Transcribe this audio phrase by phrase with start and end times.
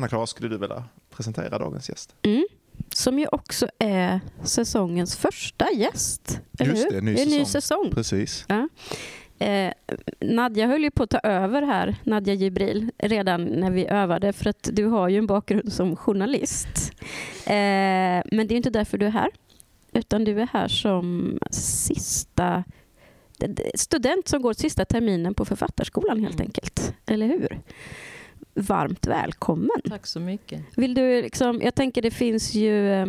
[0.00, 2.14] Anna-Klara, skulle du vilja presentera dagens gäst?
[2.22, 2.46] Mm.
[2.94, 6.40] Som ju också är säsongens första gäst.
[6.64, 7.90] Just det, ny det är en ny säsong.
[7.94, 8.44] Precis.
[8.48, 8.68] Ja.
[9.46, 9.72] Eh,
[10.20, 14.50] Nadja höll ju på att ta över här, Nadja Jibril, redan när vi övade för
[14.50, 16.92] att du har ju en bakgrund som journalist.
[17.46, 17.52] Eh,
[18.32, 19.30] men det är inte därför du är här,
[19.92, 22.64] utan du är här som sista
[23.74, 26.46] student som går sista terminen på Författarskolan helt Mm.
[26.46, 26.94] enkelt.
[27.06, 27.60] Eller hur?
[28.60, 29.80] Varmt välkommen.
[29.88, 30.62] Tack så mycket.
[30.76, 33.06] Vill du liksom, jag tänker det finns ju eh,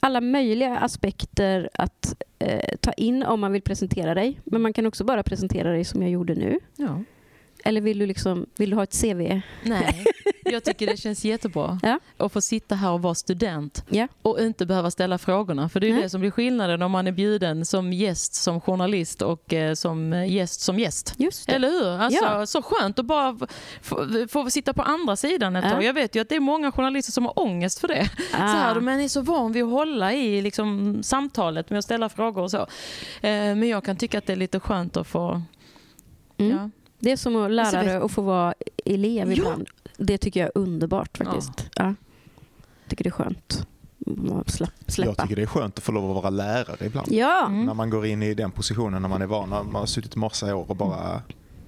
[0.00, 4.40] alla möjliga aspekter att eh, ta in om man vill presentera dig.
[4.44, 6.58] Men man kan också bara presentera dig som jag gjorde nu.
[6.76, 7.02] Ja.
[7.64, 9.40] Eller vill du, liksom, vill du ha ett CV?
[9.62, 10.04] Nej,
[10.52, 11.98] jag tycker det känns jättebra Ja.
[12.16, 14.08] att få sitta här och vara student Ja.
[14.22, 15.68] och inte behöva ställa frågorna.
[15.68, 16.02] För det är ju Nej.
[16.02, 20.12] det som blir skillnaden om man är bjuden som gäst som journalist och eh, som
[20.12, 21.14] eh, gäst som gäst.
[21.48, 21.88] Eller hur?
[21.88, 22.46] Alltså, Ja.
[22.46, 23.38] Så skönt att bara
[24.28, 25.70] få, sitta på andra sidan ett Ja.
[25.70, 25.84] tag.
[25.84, 28.10] Jag vet ju att det är många journalister som har ångest för det.
[28.34, 28.36] Ah.
[28.36, 32.08] Så här, man är så van vid att hålla i liksom, samtalet med att ställa
[32.08, 32.58] frågor och så.
[32.58, 32.66] Eh,
[33.30, 35.42] men jag kan tycka att det är lite skönt att få...
[36.38, 36.56] Mm.
[36.56, 36.70] Ja.
[36.98, 39.32] Det är som att Alltså, lärare vet- och få vara elev Ja.
[39.32, 39.68] ibland.
[40.00, 41.70] Det tycker jag är underbart faktiskt.
[41.76, 41.94] Ja.
[42.88, 43.66] tycker det är skönt
[44.40, 45.22] att släpp, Jag släppa.
[45.22, 47.08] tycker det är skönt att få lov att vara lärare ibland.
[47.12, 47.66] Ja, Mm.
[47.66, 50.16] När man går in i den positionen när man är van, när man har suttit
[50.16, 51.22] massa år och bara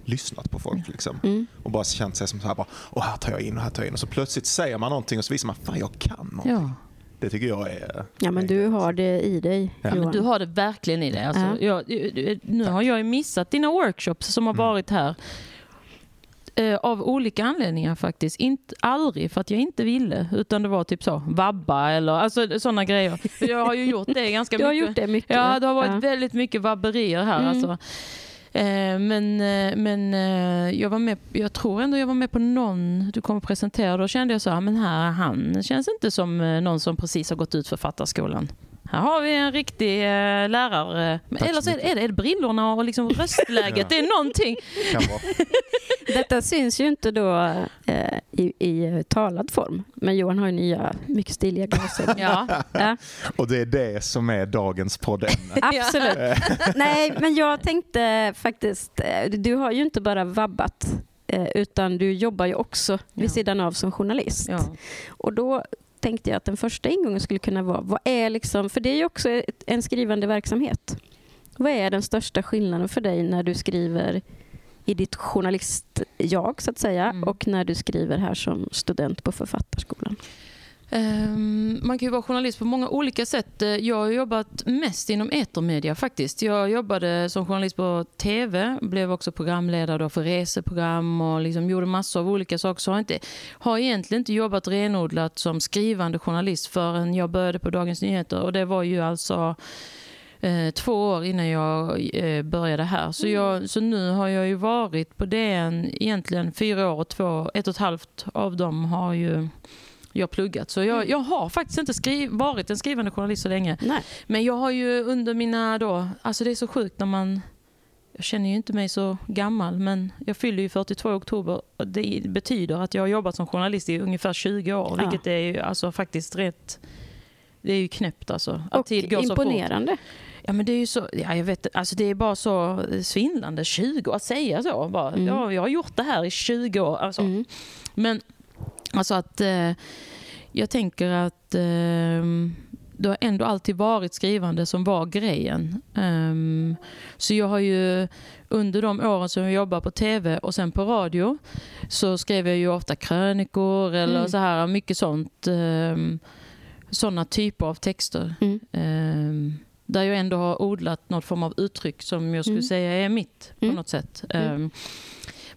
[0.05, 0.89] lyssnat på folk.
[0.89, 1.21] Liksom.
[1.23, 1.47] mm.
[1.63, 3.71] Och bara känt sig som så här, bara, Åh, här tar jag in och här
[3.71, 3.93] tar jag in.
[3.93, 6.53] Och så plötsligt säger man någonting och så visar man, fan jag kan någonting.
[6.53, 6.71] Ja.
[7.19, 8.05] Det tycker jag är...
[8.19, 9.91] ja men är du har det i dig Ja.
[9.91, 10.13] Men Johan.
[10.13, 11.25] du har det verkligen i dig.
[11.25, 11.83] Alltså, Ja.
[11.87, 14.67] jag, nu har jag ju missat dina workshops som har Mm.
[14.67, 15.15] varit här.
[16.55, 18.37] Eh, av olika anledningar faktiskt.
[18.41, 22.61] Inte, aldrig för att jag inte ville, utan det var typ så, vabba eller alltså,
[22.61, 23.19] sådana grejer.
[23.41, 24.89] Jag har ju gjort det ganska Du har mycket.
[24.89, 25.37] gjort det mycket.
[25.37, 25.99] Ja, det har varit Ja.
[25.99, 27.39] väldigt mycket vabberier här.
[27.41, 27.49] Mm.
[27.49, 27.71] Alltså.
[28.55, 32.39] Eh, men eh, men eh, jag, var med, jag tror ändå jag var med på
[32.39, 34.03] någon du kom och presenterade.
[34.03, 37.31] Då kände jag så här, men här, han känns inte som eh, någon som precis
[37.31, 38.49] har gått ut författarskolan.
[38.93, 41.21] Här har vi en riktig eh, lärare.
[41.29, 43.77] Men Eller så är det, är det, är det brillorna och liksom röstläget.
[43.77, 43.85] Ja.
[43.89, 44.57] Det är någonting.
[46.07, 47.37] Detta syns ju inte då
[47.87, 49.85] eh, i, i eh, talad form.
[49.95, 52.15] Men Johan har ju nya, mycket stiliga glasögon.
[52.19, 52.47] Ja.
[52.73, 52.97] Ja,
[53.37, 55.55] Och det är det som är dagens poddämne.
[55.63, 56.19] absolut.
[56.77, 60.87] Nej, men jag tänkte faktiskt, eh, du har ju inte bara vabbat
[61.27, 63.33] eh, utan du jobbar ju också vid Ja.
[63.33, 64.49] sidan av som journalist.
[64.49, 64.59] Ja.
[65.09, 65.65] Och då
[66.03, 68.97] tänkte jag att den första ingången skulle kunna vara, vad är liksom, för det är
[68.97, 70.97] ju också en skrivande verksamhet.
[71.57, 74.23] Vad är den största skillnaden för dig när du skriver
[74.85, 77.25] i ditt journalist-jag så att säga Mm.
[77.25, 80.17] och när du skriver här som student på Författarskolan?
[80.95, 83.63] Ehm, man kan ju vara journalist på många olika sätt.
[83.63, 86.43] Eh, Jag har jobbat mest inom etermedia faktiskt.
[86.43, 92.21] Jag jobbade som journalist på TV, blev också programledare för reseprogram och liksom gjorde massor
[92.21, 92.81] av olika saker.
[92.81, 93.19] Så har, inte,
[93.53, 98.41] har egentligen inte jobbat renodlat som skrivande journalist förrän jag började på Dagens Nyheter.
[98.41, 99.57] Och det var ju alltså
[100.41, 103.13] eh, två år innan jag eh, började här.
[103.13, 107.51] Så, jag, så nu har jag ju varit på DN egentligen fyra år och två,
[107.55, 109.49] ett och ett halvt av dem har ju
[110.13, 110.71] jag pluggat.
[110.71, 113.77] Så jag, jag har faktiskt inte skriv, varit en skrivande journalist så länge.
[113.81, 114.03] Nej.
[114.27, 117.41] Men jag har ju under mina då, alltså det är så sjukt när man,
[118.13, 121.63] jag känner ju inte mig så gammal men jag fyller ju 42 i oktober.
[121.77, 124.95] Och Det betyder att jag har jobbat som journalist i ungefär 20 år.
[124.99, 125.09] Ja.
[125.11, 126.79] Vilket är ju alltså faktiskt rätt,
[127.63, 128.63] det är ju knäppt alltså.
[128.71, 129.45] Att Och tid går så fort.
[129.45, 129.97] imponerande.
[130.45, 133.65] Ja men det är ju så, ja, jag vet alltså det är bara så svindlande,
[133.65, 134.89] 20 år, att säga så.
[134.89, 135.27] Bara, Mm.
[135.27, 136.97] ja, jag har gjort det här i 20 år.
[136.97, 137.23] Alltså.
[137.23, 137.45] Mm.
[137.95, 138.21] Men
[138.93, 139.71] alltså att eh,
[140.53, 142.23] jag tänker att eh,
[142.97, 145.83] det har ändå alltid varit skrivande som var grejen.
[145.95, 146.77] Ehm,
[147.17, 148.09] så jag har ju
[148.49, 151.39] under de åren som jag jobbar på tv och sen på radio
[151.89, 154.29] så skrev jag ju ofta krönikor eller Mm.
[154.29, 155.47] så här mycket sånt.
[155.49, 156.19] Um,
[156.91, 158.35] sådana typer av texter.
[158.41, 158.61] Mm.
[158.73, 159.55] Ehm,
[159.87, 162.63] där jag ändå har odlat något form av uttryck som jag skulle Mm.
[162.69, 163.77] säga är mitt på Mm.
[163.77, 164.25] något sätt.
[164.29, 164.71] Mm.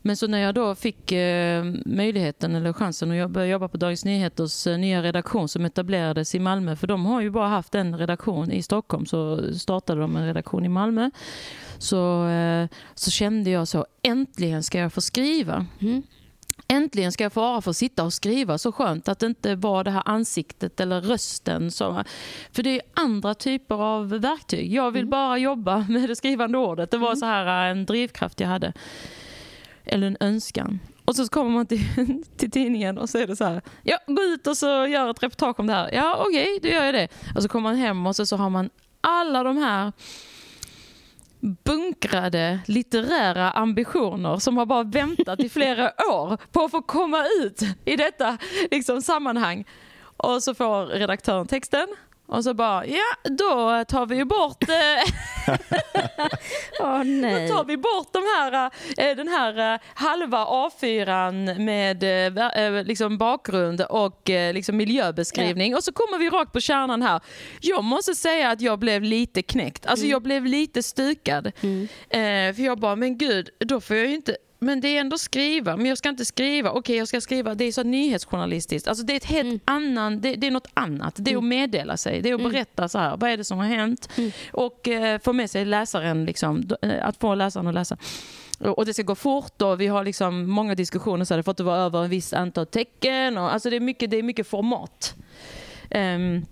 [0.08, 4.06] Men så när jag då fick eh, möjligheten eller chansen att jobba, jobba på Dagens
[4.06, 7.98] Nyheters eh, nya redaktion som etablerades i Malmö, för de har ju bara haft en
[7.98, 11.10] redaktion i Stockholm, så startade de en redaktion i Malmö.
[11.78, 15.66] Så, eh, så kände jag så, äntligen ska jag få skriva.
[15.82, 16.04] Mm.
[16.68, 18.58] Äntligen ska jag få sitta och skriva.
[18.58, 21.72] Så skönt att det inte var det här ansiktet eller rösten.
[21.72, 22.04] Som,
[22.52, 24.74] för det är andra typer av verktyg.
[24.74, 25.10] Jag vill Mm.
[25.10, 26.92] bara jobba med det skrivande ordet.
[26.92, 27.16] Det var Mm.
[27.20, 28.74] så här en drivkraft jag hade.
[29.86, 30.80] Eller en önskan.
[31.06, 31.80] Och så kommer man till,
[32.38, 33.62] till tidningen och så är det så här.
[33.84, 35.90] Ja, gå ut och så gör ett reportage om det här.
[35.94, 37.08] Ja, okej, då gör jag det.
[37.36, 38.70] Och så kommer man hem och så, så har man
[39.02, 39.92] alla de här
[41.40, 47.62] bunkrade litterära ambitioner som har bara väntat i flera år på att få komma ut
[47.86, 48.38] i detta
[48.72, 49.66] liksom, sammanhang.
[50.18, 51.88] Och så får redaktören texten
[52.28, 54.64] och så bara, ja då tar vi ju bort,
[56.82, 57.48] Åh nej.
[57.48, 63.82] då tar vi bort de här, eh, den här eh, halva A4 med liksom bakgrund
[63.82, 64.22] och
[64.54, 67.22] liksom miljöbeskrivning och så kommer vi rakt på kärnan här.
[67.62, 71.52] Jag måste säga att jag blev lite knäckt, alltså jag blev lite stukad.
[71.62, 71.88] Mm.
[72.56, 74.36] För jag bara, men gud, då får jag ju inte
[74.66, 76.72] men det är ändå skriva, men jag ska inte skriva.
[76.72, 77.56] Okej, jag ska skriva.
[77.56, 78.88] Det är så nyhetsjournalistiskt.
[78.88, 79.60] Alltså det är ett helt Mm.
[79.66, 81.14] annan, det, det är något annat.
[81.18, 82.22] Det är att meddela sig.
[82.22, 84.10] Det är att berätta så här, vad är det som har hänt?
[84.18, 84.32] Mm.
[84.54, 87.98] Och eh, få med sig läsaren, liksom, eh, att få läsaren att läsa.
[88.60, 91.52] Och det ska gå fort och vi har liksom många diskussioner så här, det får
[91.52, 93.38] inte vara över en viss antal tecken.
[93.38, 95.16] Och, alltså det, är mycket, det är mycket format.
[95.90, 96.46] Ehm,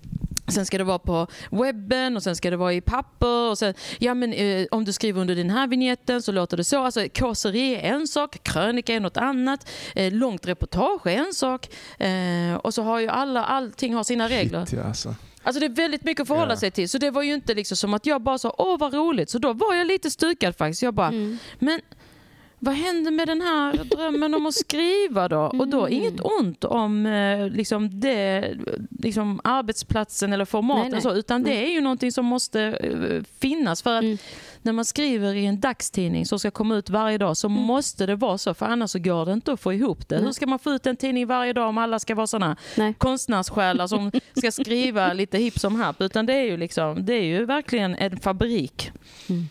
[0.48, 3.50] Sen ska det vara på webben och sen ska det vara i papper.
[3.50, 6.64] Och sen, ja, men, eh, om du skriver under den här vignetten så låter det
[6.64, 6.84] så.
[6.84, 11.70] Alltså, kåseri är en sak, krönika är något annat, eh, långt reportage är en sak.
[12.00, 14.66] Eh, och så har ju alla, allting har sina regler.
[14.66, 15.16] Shit, alltså.
[15.44, 16.58] Alltså det är väldigt mycket att förhålla Ja.
[16.60, 16.90] sig till.
[16.90, 19.30] Så det var ju inte liksom som att jag bara sa åh vad roligt.
[19.30, 20.82] Så då var jag lite stukad faktiskt.
[20.82, 21.38] Jag bara, Mm.
[21.60, 21.82] men
[22.66, 25.40] vad hände med den här drömmen om att skriva då?
[25.60, 25.94] Och då Mm.
[25.94, 28.54] inget ont om eh, liksom det,
[29.00, 31.02] liksom arbetsplatsen eller formaten Nej, nej.
[31.02, 33.82] Så, utan det är ju någonting som måste eh, finnas.
[33.82, 34.18] För att Mm.
[34.62, 38.16] när man skriver i en dagstidning som ska komma ut varje dag så måste det
[38.16, 38.54] vara så.
[38.54, 40.18] För annars så går det inte att få ihop det.
[40.20, 42.94] Hur ska man få ut en tidning varje dag om alla ska vara såna Nej.
[42.98, 46.02] konstnärssjälar som ska skriva lite hipp som happ.
[46.02, 48.92] Utan det är ju, liksom, det är ju verkligen en fabrik.
[49.30, 49.46] Mm.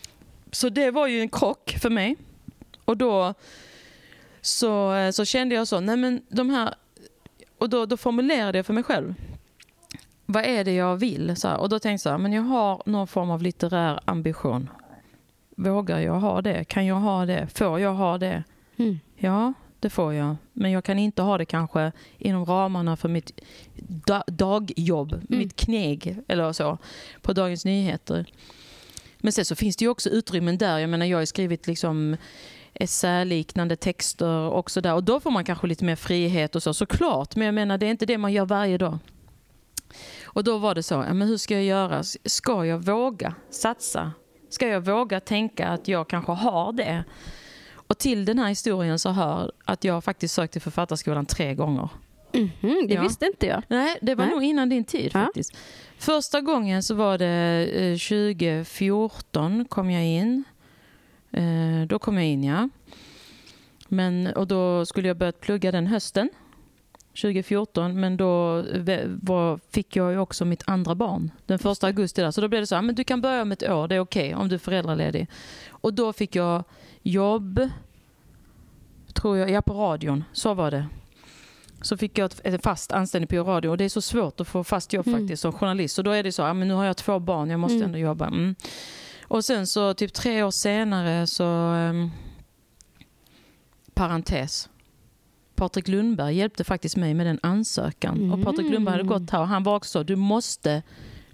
[0.53, 2.17] Så det var ju en krock för mig.
[2.84, 3.34] Och då
[4.40, 6.75] så, eh, så kände jag så, nej men de här...
[7.58, 9.14] Och då, då formulerade jag för mig själv.
[10.26, 11.37] Vad är det jag vill?
[11.37, 14.69] Så här, och då tänkte jag men jag har någon form av litterär ambition.
[15.56, 16.64] Vågar jag ha det?
[16.64, 17.49] Kan jag ha det?
[17.55, 18.44] Får jag ha det?
[18.76, 19.00] Mm.
[19.17, 20.37] Ja, det får jag.
[20.52, 23.40] Men jag kan inte ha det kanske inom ramarna för mitt
[24.06, 26.79] da- dagjobb, mitt kneg eller så,
[27.20, 28.26] på Dagens Nyheter.
[29.19, 30.79] Men sen så finns det ju också utrymmen där.
[30.79, 32.17] Jag menar, jag har skrivit liksom
[32.82, 34.94] essäliknande texter också där.
[34.94, 37.37] Och då får man kanske lite mer frihet och så, såklart.
[37.37, 38.99] Men jag menar, det är inte det man gör varje dag.
[40.25, 42.02] Och då var det så, ja, men hur ska jag göra?
[42.25, 44.12] Ska jag våga satsa?
[44.50, 47.05] Ska jag våga tänka att jag kanske har det?
[47.75, 51.88] Och till den här historien så hör att jag faktiskt sökte författarskolan tre gånger.
[52.34, 53.02] Mhm, det Ja.
[53.02, 53.62] visste inte jag.
[53.69, 54.34] Nej, det var Nej.
[54.34, 55.20] nog innan din tid Ja.
[55.25, 55.56] faktiskt.
[55.99, 60.44] Första gången så var det eh, 2014 kom jag in.
[61.32, 62.69] Eh, då kom jag in, ja.
[63.88, 66.31] Men, och då skulle jag börjat plugga den hösten.
[67.23, 68.64] 2014, men då
[69.06, 72.20] var, fick jag ju också mitt andra barn den första augusti.
[72.23, 72.31] Där.
[72.31, 74.00] Så då blev det så här, men du kan börja om ett år, det är
[74.00, 75.26] okej om du är föräldraledig.
[75.70, 76.64] Och då fick jag
[77.02, 77.69] jobb,
[79.12, 80.87] tror jag, ja på radion, så var det.
[81.82, 84.64] Så fick jag ett fast anställning på radio och det är så svårt att få
[84.64, 85.20] fast jobb Mm.
[85.20, 85.94] faktiskt som journalist.
[85.94, 87.87] Så då är det så, ja, men nu har jag två barn, jag måste Mm.
[87.87, 88.26] ändå jobba.
[88.26, 88.55] Mm.
[89.32, 92.10] Och sen så typ tre år senare så, um,
[93.94, 94.69] parentes,
[95.55, 98.32] Patrik Lundberg hjälpte faktiskt mig med den ansökan.
[98.32, 100.82] Och Patrik Lundberg hade gått här och han var också så, du måste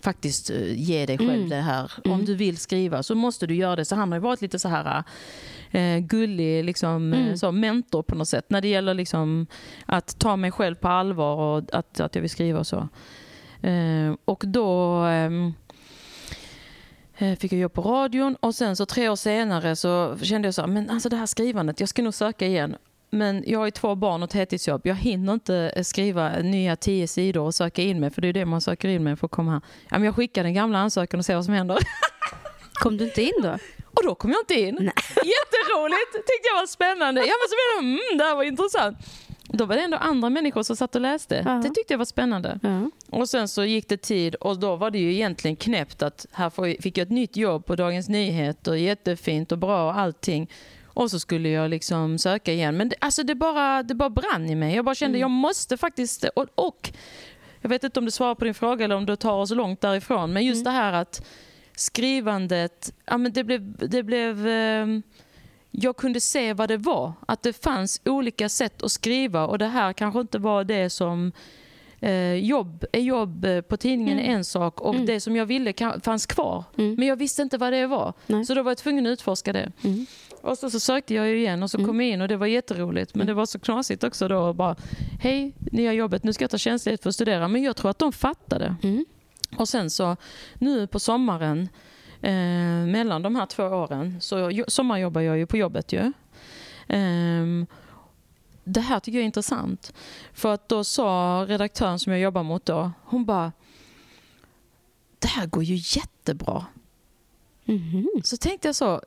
[0.01, 1.49] faktiskt eh, ge dig själv Mm.
[1.49, 1.93] det här.
[2.05, 2.25] Om Mm.
[2.25, 3.85] du vill skriva så måste du göra det.
[3.85, 5.03] Så han har varit lite så här
[5.71, 7.37] eh, gullig liksom, eh, Mm.
[7.37, 8.51] så, mentor på något sätt.
[8.51, 9.47] När det gäller liksom,
[9.87, 12.89] att ta mig själv på allvar och att, att jag vill skriva och så.
[13.63, 15.31] Eh, och då eh,
[17.19, 20.63] fick jag jobb på radion och sen så tre år senare så kände jag så
[20.63, 22.77] här, men alltså det här skrivandet, jag ska nog söka igen.
[23.11, 24.81] Men jag har ju två barn och ett heltidsjobb.
[24.85, 28.33] Jag hinner inte eh, skriva nya tio sidor och söka in mig, för det är
[28.33, 29.61] det man söker in med för att komma här.
[29.91, 31.79] Ja, men jag skickar den gamla ansökan och ser vad som händer.
[32.73, 33.57] Kom du inte in då?
[33.85, 34.75] Och då kom jag inte in.
[34.75, 34.93] Nej.
[35.17, 36.13] Jätteroligt!
[36.13, 37.21] Tyckte jag var spännande.
[37.21, 38.99] Ja, men så mm, det här var intressant.
[39.53, 41.43] Då var det ändå andra människor som satt och läste.
[41.47, 41.53] Ja.
[41.53, 42.59] Det tyckte jag var spännande.
[42.63, 42.91] Ja.
[43.11, 46.81] Och sen så gick det tid och då var det ju egentligen knäppt att här
[46.83, 50.51] fick jag ett nytt jobb på Dagens Nyheter, jättefint och bra och allting.
[50.87, 52.77] Och så skulle jag liksom söka igen.
[52.77, 54.77] Men det, alltså det, bara, det bara brann i mig.
[54.77, 56.25] Jag bara kände jag måste faktiskt...
[56.25, 56.93] Och, och
[57.61, 59.81] jag vet inte om du svarar på din fråga eller om du tar oss långt
[59.81, 60.33] därifrån.
[60.33, 61.27] Men just det här att
[61.77, 63.89] skrivandet, ja, men det blev...
[63.89, 65.03] Det blev ehm,
[65.71, 67.13] jag kunde se vad det var.
[67.27, 71.33] Att det fanns olika sätt att skriva och det här kanske inte var det som
[72.01, 74.31] eh, jobb är jobb eh, på tidningen Mm.
[74.31, 75.07] är en sak och Mm.
[75.07, 76.65] det som jag ville kan, fanns kvar.
[76.79, 76.95] Mm.
[76.95, 78.13] Men jag visste inte vad det var.
[78.27, 78.45] Nej.
[78.45, 79.73] Så då var jag tvungen att utforska det.
[79.85, 80.07] Mm.
[80.41, 81.89] Och så, så sökte jag igen och så Mm.
[81.89, 83.15] kom jag in och det var jätteroligt.
[83.15, 84.39] Men det var så knasigt också då.
[84.39, 84.77] och Bara,
[85.21, 87.49] Hej, nya jobbet, nu ska jag ta tjänstledigt för att studera.
[87.49, 88.75] Men jag tror att de fattade.
[88.83, 89.05] Mm.
[89.57, 90.17] Och sen så
[90.55, 91.69] nu på sommaren
[92.23, 94.21] eh, mellan de här två åren.
[94.21, 96.13] Så jo, sommarjobbar jag ju på jobbet ju.
[96.89, 97.67] Ehm,
[98.65, 99.93] det här tycker jag är intressant.
[100.33, 103.53] För att då sa redaktören som jag jobbar mot då, hon bara
[105.19, 106.67] Det här går ju jättebra.
[107.65, 108.09] Mhm.
[108.25, 109.03] Så tänkte jag så,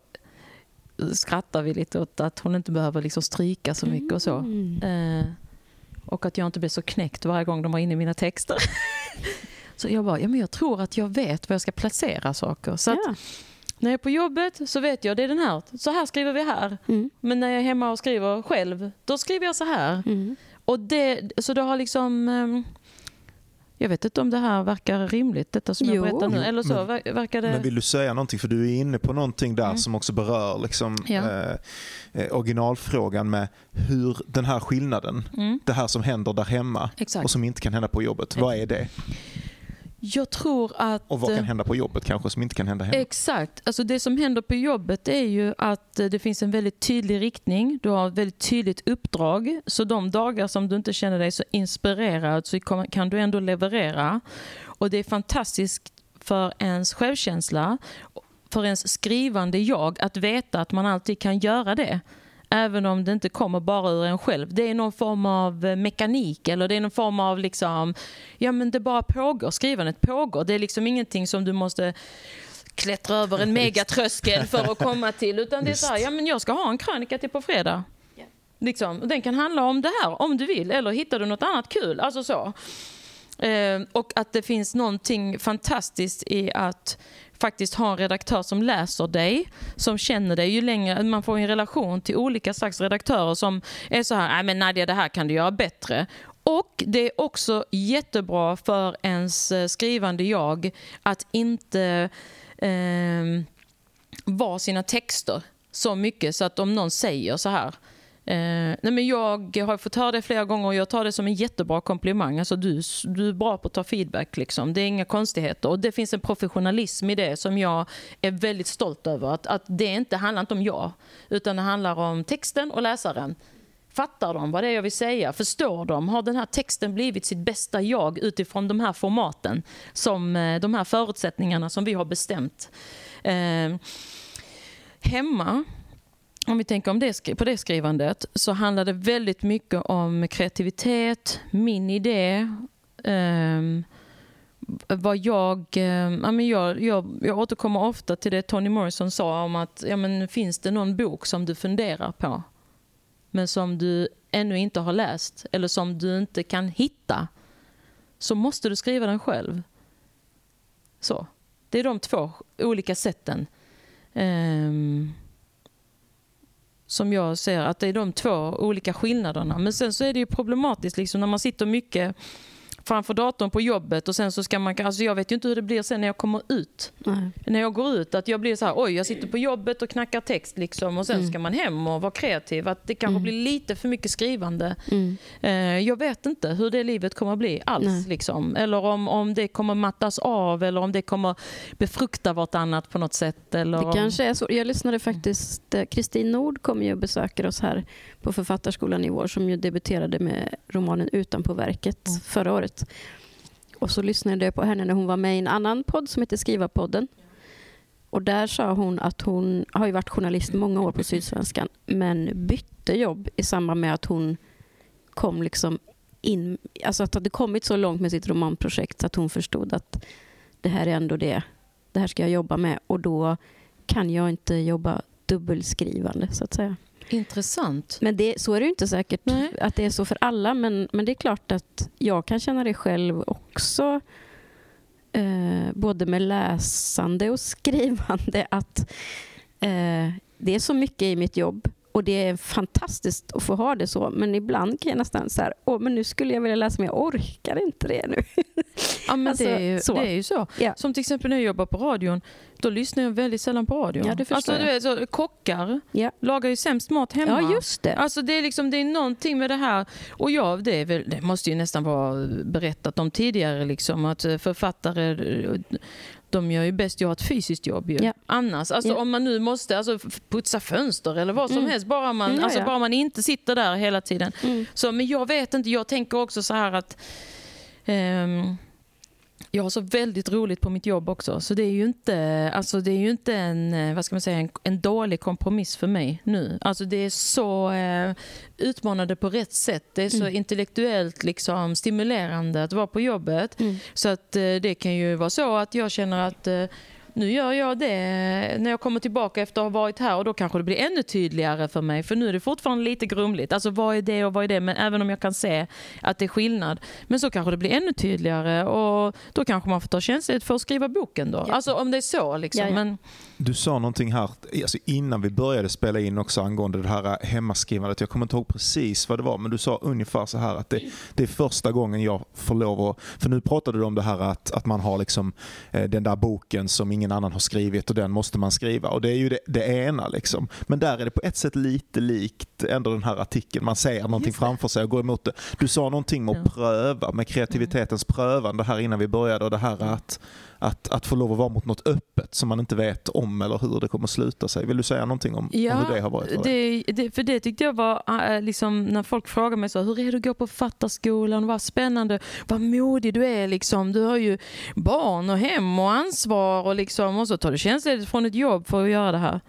[1.13, 4.37] skrattar vi lite åt att hon inte behöver liksom stryka så mycket och så.
[4.37, 4.83] Mm.
[4.83, 5.25] Eh,
[6.05, 8.57] och att jag inte blir så knäckt varje gång de var inne i mina texter.
[9.81, 12.75] så jag bara, ja men jag tror att jag vet var jag ska placera saker.
[12.75, 13.15] Så att Ja.
[13.79, 16.33] när jag är på jobbet så vet jag, det är den här, så här skriver
[16.33, 16.77] vi här.
[16.87, 17.09] Mm.
[17.19, 20.03] Men när jag är hemma och skriver själv, då skriver jag så här.
[20.05, 20.35] Mm.
[20.65, 22.29] Och det, så det har liksom...
[22.29, 22.63] ehm,
[23.77, 25.93] jag vet inte om det här verkar rimligt, detta som Jo.
[25.95, 26.43] jag berättar nu.
[26.43, 27.49] Eller så men- ver- verkar det...
[27.51, 28.39] Men vill du säga någonting?
[28.39, 29.77] För du är inne på någonting där Mm.
[29.77, 31.29] som också berör liksom, Ja.
[31.29, 31.55] eh,
[32.13, 37.23] eh, originalfrågan med hur den här skillnaden, Mm, det här som händer där hemma exakt.
[37.23, 38.37] och som inte kan hända på jobbet.
[38.37, 38.87] Vad är det?
[40.03, 41.03] Jag tror att...
[41.07, 42.97] Och vad kan eh, hända på jobbet kanske som inte kan hända hemma?
[42.97, 43.61] Exakt.
[43.63, 47.21] Alltså det som händer på jobbet är ju att eh, det finns en väldigt tydlig
[47.21, 47.79] riktning.
[47.83, 49.61] Du har ett väldigt tydligt uppdrag.
[49.65, 52.59] Så de dagar som du inte känner dig så inspirerad så
[52.91, 54.19] kan du ändå leverera.
[54.63, 57.77] Och det är fantastiskt för ens självkänsla,
[58.49, 61.99] för ens skrivande jag, att veta att man alltid kan göra det.
[62.53, 64.53] Även om det inte kommer bara ur en själv.
[64.53, 67.93] Det är någon form av eh, mekanik eller det är någon form av liksom,
[68.37, 70.43] ja men det bara pågår, skrivandet pågår.
[70.43, 71.93] Det är liksom ingenting som du måste
[72.75, 75.39] klättra över en megatröskel för att komma till.
[75.39, 76.05] Utan det är så här, Just.
[76.05, 77.83] ja men jag ska ha en krönika till på fredag.
[78.59, 79.01] Liksom.
[79.01, 81.69] Och Den kan handla om det här om du vill eller hittar du något annat
[81.69, 81.99] kul.
[81.99, 82.53] Alltså så.
[83.45, 86.97] Eh, och att det finns någonting fantastiskt i att
[87.41, 91.47] faktiskt ha en redaktör som läser dig, som känner dig ju längre, man får en
[91.47, 95.27] relation till olika slags redaktörer som är så här, nej men Nadja det här kan
[95.27, 96.07] du göra bättre.
[96.43, 100.71] Och det är också jättebra för ens eh, skrivande jag
[101.03, 102.09] att inte
[102.57, 103.23] eh,
[104.25, 107.75] vara sina texter så mycket så att om någon säger så här
[108.25, 111.27] Eh, nej men jag har fått höra det flera gånger och jag tar det som
[111.27, 112.39] en jättebra komplimang.
[112.39, 114.37] Alltså du, du är bra på att ta feedback.
[114.37, 114.73] Liksom.
[114.73, 115.69] Det är inga konstigheter.
[115.69, 117.85] Och Det finns en professionalism i det som jag
[118.21, 119.33] är väldigt stolt över.
[119.33, 120.91] Att, att Det inte handlar inte om jag,
[121.29, 123.35] utan det handlar om texten och läsaren.
[123.93, 125.33] Fattar de vad det är jag vill säga?
[125.33, 126.09] Förstår de?
[126.09, 129.63] Har den här texten blivit sitt bästa jag utifrån de här formaten?
[129.93, 132.69] Som eh, de här förutsättningarna som vi har bestämt.
[133.23, 133.75] Eh,
[135.01, 135.63] hemma
[136.47, 141.39] om vi tänker om det, på det skrivandet så handlar det väldigt mycket om kreativitet,
[141.51, 142.47] min idé.
[143.03, 143.83] Um,
[144.87, 149.43] vad jag, ehm, ja, men jag, jag, jag återkommer ofta till det Toni Morrison sa
[149.43, 152.43] om att ja, men finns det någon bok som du funderar på
[153.31, 157.27] men som du ännu inte har läst eller som du inte kan hitta
[158.19, 159.63] så måste du skriva den själv.
[160.99, 161.27] Så.
[161.69, 163.47] Det är de två olika sätten.
[164.13, 165.13] Ehm,
[166.91, 169.57] som jag ser att det är de två olika skillnaderna.
[169.57, 172.15] Men sen så är det ju problematiskt liksom när man sitter mycket
[172.91, 175.55] framför datorn på jobbet och sen så ska man, alltså jag vet ju inte hur
[175.55, 176.93] det blir sen när jag kommer ut.
[176.97, 177.29] Nej.
[177.47, 179.89] När jag går ut, att jag blir så här, oj jag sitter på jobbet och
[179.89, 181.29] knackar text liksom och sen Mm.
[181.29, 182.67] ska man hem och vara kreativ.
[182.67, 183.23] Att det kanske Mm.
[183.23, 184.75] blir lite för mycket skrivande.
[184.91, 185.17] Mm.
[185.41, 185.51] Eh,
[185.87, 187.85] jag vet inte hur det livet kommer att bli alls.
[187.87, 188.05] Nej.
[188.07, 188.55] Liksom.
[188.55, 191.35] Eller om, om det kommer mattas av eller om det kommer
[191.77, 193.55] befrukta vartannat på något sätt.
[193.55, 193.93] Eller Det om...
[193.93, 194.47] kanske är så.
[194.49, 197.85] Jag lyssnade faktiskt, eh, Kristin Nord kom ju och besöker oss här
[198.21, 202.19] på Författarskolan i år som ju debuterade med romanen Utanpåverket Mm.
[202.19, 202.89] förra året.
[203.79, 206.21] Och så lyssnade jag på henne när hon var med i en annan podd som
[206.21, 207.07] heter Skrivarpodden.
[208.09, 212.31] Och där sa hon att hon har ju varit journalist många år på Sydsvenskan men
[212.47, 214.37] bytte jobb i samband med att hon
[215.09, 215.79] kom liksom
[216.21, 220.05] in, alltså att hade kommit så långt med sitt romanprojekt att hon förstod att
[220.61, 221.43] det här är ändå det,
[221.91, 223.37] det här ska jag jobba med och då
[223.85, 226.75] kan jag inte jobba dubbelskrivande så att säga.
[227.13, 227.97] Intressant.
[228.01, 229.49] Men det, så är det inte säkert Nej.
[229.61, 232.63] att det är så för alla men, men det är klart att jag kan känna
[232.63, 233.99] det själv också
[235.11, 238.79] eh, både med läsande och skrivande att
[239.59, 243.75] eh, det är så mycket i mitt jobb och det är fantastiskt att få ha
[243.75, 246.55] det så men ibland kan jag nästan så här, åh men nu skulle jag vilja
[246.55, 248.23] läsa men jag orkar inte det nu.
[249.07, 249.93] Ja, men Alltså, det, är ju, så.
[249.93, 250.47] det är ju så.
[250.59, 250.73] Ja.
[250.77, 252.21] Som till exempel när jag jobbar på radion,
[252.61, 254.07] då lyssnar jag väldigt sällan på radion.
[254.07, 254.61] Ja, det förstår alltså, jag.
[254.61, 256.11] du vet, så, kockar Ja.
[256.19, 257.41] lagar ju sämst mat hemma.
[257.41, 257.95] Ja just det.
[257.95, 259.85] Alltså det är, liksom, det är någonting med det här.
[260.11, 263.65] Och ja, det, väl, det måste ju nästan vara berättat om tidigare.
[263.65, 265.11] Liksom, att eh, författare
[265.45, 265.51] eh,
[266.29, 267.89] de gör ju bäst att göra ett fysiskt jobb.
[267.89, 267.97] Ju.
[268.01, 268.13] Ja.
[268.25, 268.97] Annars, alltså, Ja.
[268.97, 269.99] om man nu måste alltså,
[270.29, 271.69] putsa fönster eller vad som Mm.
[271.71, 271.87] helst.
[271.87, 274.31] Bara man, Mm, ja, alltså, bara man inte sitter där hela tiden.
[274.43, 274.65] Mm.
[274.73, 276.97] Så, men jag vet inte, jag tänker också så här att
[277.85, 278.57] ehm,
[279.51, 281.39] jag har så väldigt roligt på mitt jobb också.
[281.39, 284.21] Så det är ju inte, alltså det är ju inte en, eh, vad ska man
[284.21, 286.57] säga, en, en dålig kompromiss för mig nu.
[286.61, 288.13] Alltså det är så eh,
[288.57, 289.83] utmanande på rätt sätt.
[289.95, 290.35] Det är så Mm.
[290.35, 293.59] intellektuellt liksom, stimulerande att vara på jobbet.
[293.59, 293.75] Mm.
[293.93, 296.63] Så att eh, det kan ju vara så att jag känner att eh,
[297.13, 297.87] nu gör jag det
[298.59, 301.03] när jag kommer tillbaka efter att ha varit här och då kanske det blir ännu
[301.03, 302.03] tydligare för mig.
[302.03, 303.53] För nu är det fortfarande lite grumligt.
[303.53, 304.59] Alltså vad är det och vad är det?
[304.59, 305.67] Men även om jag kan se
[306.01, 306.79] att det är skillnad.
[307.03, 310.55] Men så kanske det blir ännu tydligare och då kanske man får ta tjänstledigt för
[310.55, 311.45] att skriva boken då.
[311.47, 311.53] Ja.
[311.53, 312.61] Alltså om det är så liksom.
[312.61, 312.73] Ja, ja.
[312.73, 312.97] Men,
[313.37, 314.29] Du sa någonting här
[314.61, 317.99] alltså innan vi började spela in också angående det här hemmaskrivandet.
[317.99, 320.69] Jag kommer inte ihåg precis vad det var, men du sa ungefär så här att
[320.69, 320.81] det,
[321.13, 322.97] det är första gången jag får lov att...
[323.21, 325.33] För nu pratade du om det här att, att man har liksom
[325.71, 328.89] eh, den där boken som ingen annan har skrivit och den måste man skriva.
[328.89, 330.07] Och Det är ju det, det ena.
[330.07, 330.47] Liksom.
[330.61, 333.65] Men där är det på ett sätt lite likt ändå den här artikeln.
[333.65, 335.31] Man ser någonting framför sig och går emot det.
[335.59, 339.57] Du sa någonting om att pröva, med kreativitetens prövande här innan vi började och det
[339.57, 340.19] här att
[340.61, 343.57] att, att få lov att vara mot något öppet som man inte vet om eller
[343.57, 344.65] hur det kommer sluta sig.
[344.65, 346.83] Vill du säga någonting om, om hur det har varit för dig?
[346.87, 349.99] det, det, för det tyckte jag var, äh, liksom, när folk frågar mig så, hur
[349.99, 353.91] är det att gå på författarskolan, vad spännande, vad modig du är liksom.
[353.91, 354.37] Du har ju
[354.75, 358.67] barn och hem och ansvar och, liksom, och så tar du tjänstledigt från ett jobb
[358.67, 359.41] för att göra det här.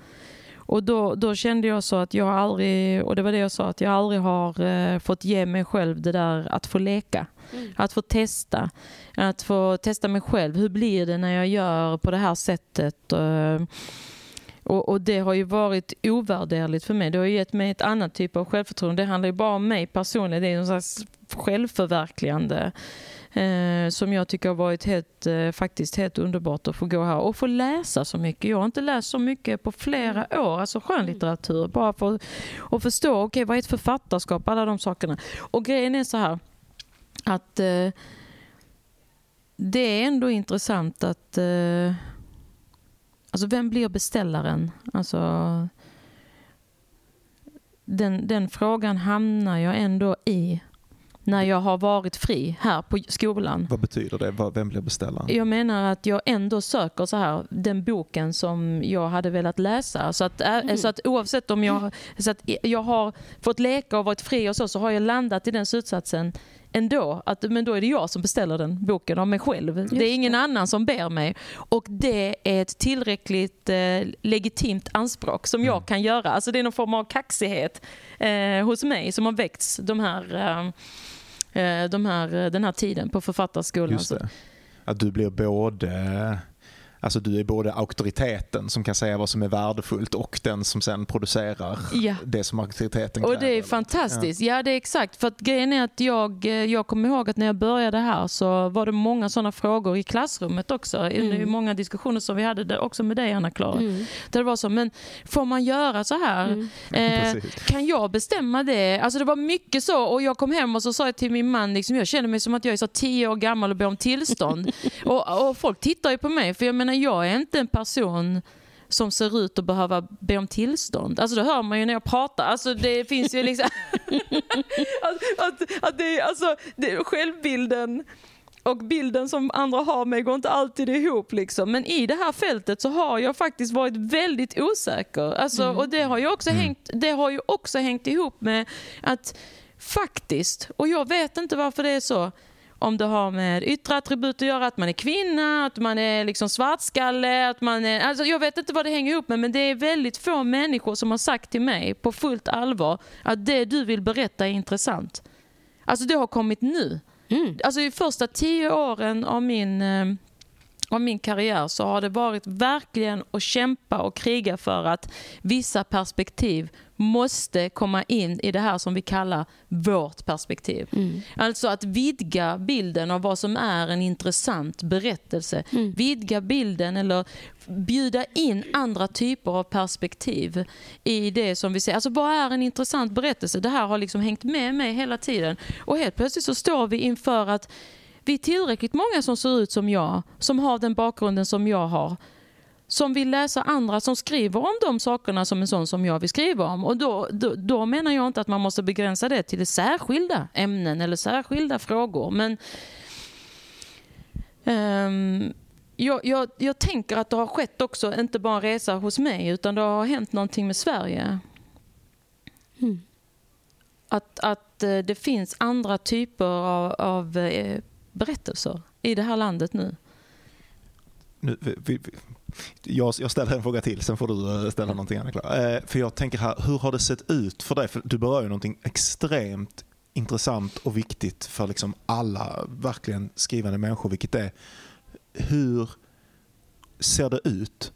[0.66, 3.68] Och då, då kände jag så att jag aldrig, och det var det jag sa,
[3.68, 7.26] att jag aldrig har eh, fått ge mig själv det där att få leka.
[7.52, 7.72] Mm.
[7.76, 8.70] Att få testa.
[9.16, 10.56] Att få testa mig själv.
[10.56, 13.12] Hur blir det när jag gör på det här sättet?
[13.12, 13.58] Eh,
[14.64, 17.10] Och, och det har ju varit ovärderligt för mig.
[17.10, 19.02] Det har gett mig ett annat typ av självförtroende.
[19.02, 20.42] Det handlar ju bara om mig personligen.
[20.42, 21.04] Det är en slags
[21.36, 22.72] självförverkligande
[23.32, 27.16] eh, som jag tycker har varit helt, eh, faktiskt helt underbart att få gå här
[27.16, 28.50] och få läsa så mycket.
[28.50, 31.68] Jag har inte läst så mycket på flera år, alltså skönlitteratur.
[31.68, 32.18] Bara för
[32.70, 35.16] att förstå, okej vad är ett författarskap, alla de sakerna.
[35.38, 36.38] Och grejen är så här
[37.24, 37.90] att eh,
[39.56, 41.92] det är ändå intressant att eh,
[43.32, 44.70] Alltså vem blir beställaren?
[44.92, 45.18] Alltså,
[47.84, 50.60] den, den frågan hamnar jag ändå i
[51.24, 53.66] när jag har varit fri här på skolan.
[53.70, 54.50] Vad betyder det?
[54.54, 55.26] Vem blir beställaren?
[55.36, 60.12] Jag menar att jag ändå söker så här, den boken som jag hade velat läsa.
[60.12, 60.76] Så att, ä- Mm.
[60.76, 64.56] så att oavsett om jag, så att jag har fått leka och varit fri och
[64.56, 66.32] så, så har jag landat i den slutsatsen
[66.74, 67.22] ändå.
[67.26, 69.88] Att, men då är det jag som beställer den boken av mig själv.
[69.90, 71.34] det är ingen annan som ber mig.
[71.54, 73.76] Och det är ett tillräckligt eh,
[74.22, 75.86] legitimt anspråk som jag Mm.
[75.86, 76.30] kan göra.
[76.30, 77.82] Alltså det är någon form av kaxighet
[78.18, 80.72] eh, hos mig som har väckts de här, eh, eh,
[81.90, 83.92] de här, den här tiden på författarskolan.
[83.92, 84.28] Just det.
[84.84, 86.38] Att du blir både
[87.04, 90.80] Alltså du är både auktoriteten som kan säga vad som är värdefullt och den som
[90.80, 92.14] sen producerar Ja.
[92.24, 93.46] det som auktoriteten Och kräver.
[93.46, 94.40] det är fantastiskt.
[94.40, 94.62] Ja.
[94.62, 95.20] det är exakt.
[95.20, 98.26] För att grejen är att jag, eh, jag kommer ihåg att när jag började här
[98.26, 100.98] så var det många sådana frågor i klassrummet också.
[100.98, 101.50] Under Mm.
[101.50, 103.78] många diskussioner som vi hade där, också med dig Anna-Klara.
[103.80, 104.04] Mm.
[104.30, 104.90] Där det var så, men
[105.24, 106.48] får man göra så här?
[106.48, 106.68] Mm.
[107.36, 109.00] Eh, kan jag bestämma det?
[109.00, 111.50] Alltså det var mycket så och jag kom hem och så sa jag till min
[111.50, 113.86] man, liksom, jag känner mig som att jag är så tio år gammal och ber
[113.86, 114.72] om tillstånd.
[115.04, 118.42] och, och folk tittar ju på mig för jag menar jag är inte en person
[118.88, 121.20] som ser ut att behöva be om tillstånd.
[121.20, 122.44] Alltså det hör man ju när jag pratar.
[122.44, 123.68] Alltså det finns ju liksom...
[125.02, 128.04] att, att, att det, alltså, det, självbilden
[128.62, 131.32] och bilden som andra har mig går inte alltid ihop.
[131.32, 131.72] Liksom.
[131.72, 135.32] Men i det här fältet så har jag faktiskt varit väldigt osäker.
[135.34, 136.62] Alltså, Och det har, ju också Mm.
[136.62, 138.68] hängt, det har ju också hängt ihop med
[139.02, 139.38] att
[139.78, 142.32] faktiskt, och jag vet inte varför det är så,
[142.82, 146.24] om det har med yttre attribut att göra, att man är kvinna, att man är
[146.24, 148.00] liksom svartskalle, att man är...
[148.00, 150.94] Alltså jag vet inte vad det hänger ihop med, men det är väldigt få människor
[150.94, 155.22] som har sagt till mig på fullt allvar att det du vill berätta är intressant.
[155.84, 157.00] Alltså det har kommit nu.
[157.28, 157.58] Mm.
[157.64, 160.06] Alltså i första tio åren av min, eh,
[160.92, 165.84] av min karriär så har det varit verkligen att kämpa och kriga för att vissa
[165.84, 166.68] perspektiv
[167.02, 170.88] måste komma in i det här som vi kallar vårt perspektiv.
[170.92, 171.20] Mm.
[171.36, 175.64] Alltså att vidga bilden av vad som är en intressant berättelse.
[175.72, 175.92] Mm.
[175.92, 177.24] Vidga bilden eller
[177.66, 180.64] bjuda in andra typer av perspektiv
[181.04, 181.94] i det som vi ser.
[181.94, 183.60] Alltså vad är en intressant berättelse?
[183.60, 185.56] Det här har liksom hängt med mig hela tiden.
[185.78, 187.72] Och helt plötsligt så står vi inför att
[188.24, 191.86] vi är tillräckligt många som ser ut som jag, som har den bakgrunden som jag
[191.86, 192.16] har
[192.92, 196.28] som vill läsa andra som skriver om de sakerna som en sån som jag vill
[196.28, 196.84] skriva om.
[196.84, 201.00] Och då, då, då menar jag inte att man måste begränsa det till särskilda ämnen
[201.00, 202.30] eller särskilda frågor.
[202.30, 202.56] Men
[204.64, 205.52] ehm,
[205.96, 209.48] jag, jag, jag tänker att det har skett också, inte bara en resa hos mig,
[209.48, 211.38] utan det har hänt någonting med Sverige.
[212.80, 213.00] Mm.
[214.08, 217.80] Att, att eh, det finns andra typer av, av eh,
[218.12, 219.96] berättelser i det här landet nu?
[221.40, 221.98] Nu, vi, vi,
[222.82, 225.36] jag, jag ställer en fråga till, sen får du eh, ställa någonting annat.
[225.36, 227.88] Eh, för jag tänker här, hur har det sett ut för dig?
[227.88, 234.10] För du berör ju någonting extremt intressant och viktigt för liksom alla verkligen skrivande människor,
[234.10, 234.52] vilket är
[235.32, 235.90] hur
[237.00, 237.92] ser det ut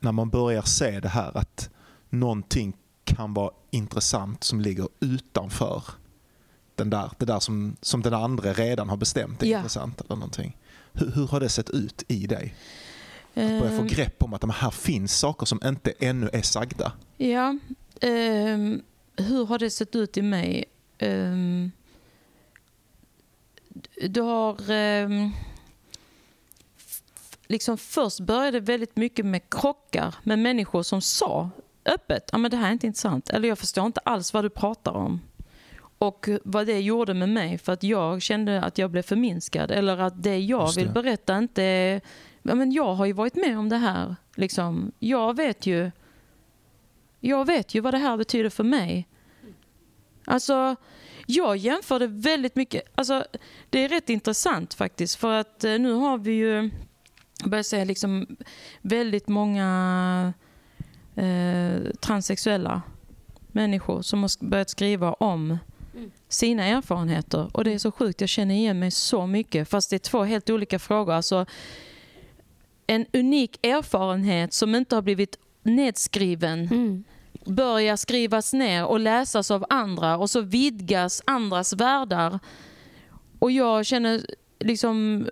[0.00, 1.70] när man börjar se det här att
[2.10, 5.82] någonting kan vara intressant som ligger utanför
[6.78, 9.58] den där, det där som, som den andra redan har bestämt är Ja.
[9.58, 10.00] intressant.
[10.00, 10.56] eller någonting.
[10.92, 12.54] Hur, hur har det sett ut i dig?
[13.28, 16.42] Att börja få Ehm, grepp om att men här finns saker som inte ännu är
[16.42, 16.92] sagda.
[17.16, 17.58] Ja,
[18.00, 18.82] ehm,
[19.16, 20.64] hur har det sett ut i mig?
[20.98, 21.70] Ehm,
[24.08, 24.70] du har...
[26.78, 27.02] f-
[27.46, 31.50] liksom först började väldigt mycket med krockar med människor som sa
[31.84, 33.30] öppet att men det här är inte intressant.
[33.30, 35.20] Eller jag förstår inte alls vad du pratar om.
[35.98, 39.70] Och vad det gjorde med mig för att jag kände att jag blev förminskad.
[39.70, 40.80] Eller att det jag Just det.
[40.80, 42.00] vill berätta inte är...
[42.42, 44.16] Ja, men jag har ju varit med om det här.
[44.34, 44.92] Liksom.
[44.98, 45.90] Jag vet ju
[47.20, 49.08] jag vet ju vad det här betyder för mig.
[50.24, 50.76] Alltså,
[51.26, 52.82] jag jämförde väldigt mycket.
[52.94, 53.24] Alltså,
[53.70, 55.16] det är rätt intressant faktiskt.
[55.16, 56.70] För att eh, nu har vi ju,
[57.44, 58.36] börjar säga, liksom
[58.82, 60.32] väldigt många
[61.14, 62.82] eh, transsexuella
[63.48, 65.58] människor som har börjat skriva om
[66.28, 67.50] sina erfarenheter.
[67.52, 69.68] Och det är så sjukt, jag känner igen mig så mycket.
[69.68, 71.12] Fast det är två helt olika frågor.
[71.12, 71.46] Alltså,
[72.86, 77.04] en unik erfarenhet som inte har blivit nedskriven Mm.
[77.46, 82.38] börjar skrivas ner och läsas av andra och så vidgas andras världar.
[83.38, 84.20] Och jag känner
[84.60, 85.26] liksom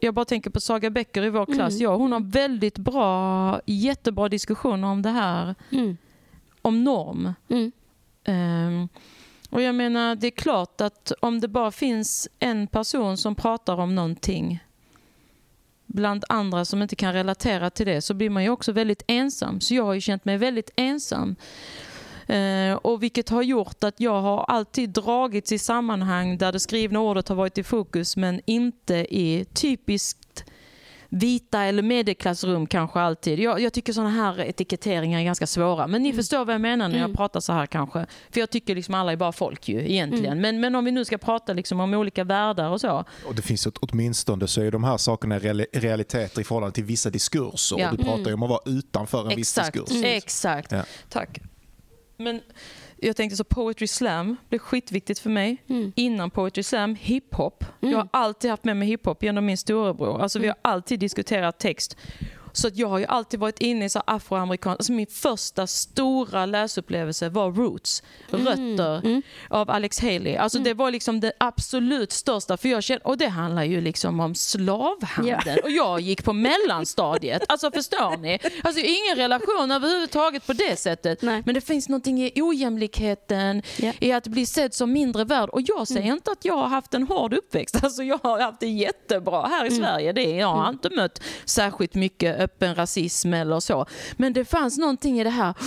[0.00, 1.72] jag bara tänker på Saga Bäcker i vår klass.
[1.74, 1.82] Mm.
[1.82, 5.54] Ja, hon har väldigt bra, jättebra diskussioner om det här.
[5.70, 5.96] Mm.
[6.62, 7.34] Om norm.
[7.48, 7.72] Mm.
[8.24, 8.88] Ehm,
[9.50, 13.76] och jag menar, det är klart att om det bara finns en person som pratar
[13.80, 14.60] om någonting
[15.86, 19.60] bland andra som inte kan relatera till det så blir man ju också väldigt ensam.
[19.60, 21.36] Så jag har ju känt mig väldigt ensam.
[22.26, 27.00] Eh, och vilket har gjort att jag har alltid dragits i sammanhang där det skrivna
[27.00, 30.18] ordet har varit i fokus men inte i typisk
[31.10, 33.38] vita eller medelklassrum kanske alltid.
[33.38, 35.86] Jag, jag tycker sådana här etiketteringar är ganska svåra.
[35.86, 37.16] Men ni förstår vad jag menar när jag Mm.
[37.16, 38.06] pratar så här kanske.
[38.30, 40.40] För jag tycker liksom alla är bara folk ju egentligen.
[40.40, 43.04] Men, men om vi nu ska prata liksom om olika världar och så.
[43.26, 46.84] Och det finns ett, åtminstone så är de här sakerna reali- realiteter i förhållande till
[46.84, 47.76] vissa diskurser.
[47.78, 47.90] Ja.
[47.90, 50.04] Du pratar ju om att vara utanför en viss Exakt, diskurs.
[50.04, 50.72] exakt.
[50.72, 50.82] Ja.
[51.08, 51.38] Tack.
[52.16, 52.40] Men
[53.00, 55.62] jag tänkte så Poetry Slam blev skitviktigt för mig.
[55.68, 55.92] Mm.
[55.96, 57.64] Innan Poetry Slam, hiphop.
[57.80, 57.92] Mm.
[57.92, 60.20] Jag har alltid haft med mig hiphop genom min storebror.
[60.22, 61.96] Alltså vi har alltid diskuterat text.
[62.52, 64.72] Så att jag har ju alltid varit inne i så afroamerikan...
[64.72, 69.22] Alltså min första stora läsupplevelse var Roots, Rötter Mm.
[69.50, 70.36] av Alex Haley.
[70.36, 72.56] Alltså det var liksom det absolut största.
[72.56, 75.58] För jag kände, och det handlar ju liksom om slavhandel.
[75.64, 77.42] Och jag gick på mellanstadiet.
[77.48, 78.38] Alltså förstår ni?
[78.62, 81.22] Alltså ingen relation överhuvudtaget på det sättet.
[81.22, 81.42] Nej.
[81.46, 83.92] Men det finns någonting i ojämlikheten, Ja.
[84.00, 85.48] i att bli sedd som mindre värd.
[85.48, 87.76] Och jag säger inte att jag har haft en hård uppväxt.
[87.88, 90.12] Alltså jag har haft det jättebra här i Sverige.
[90.12, 93.86] Det, är- jag har inte mött särskilt mycket öppen rasism eller så.
[94.16, 95.54] Men det fanns någonting i det här.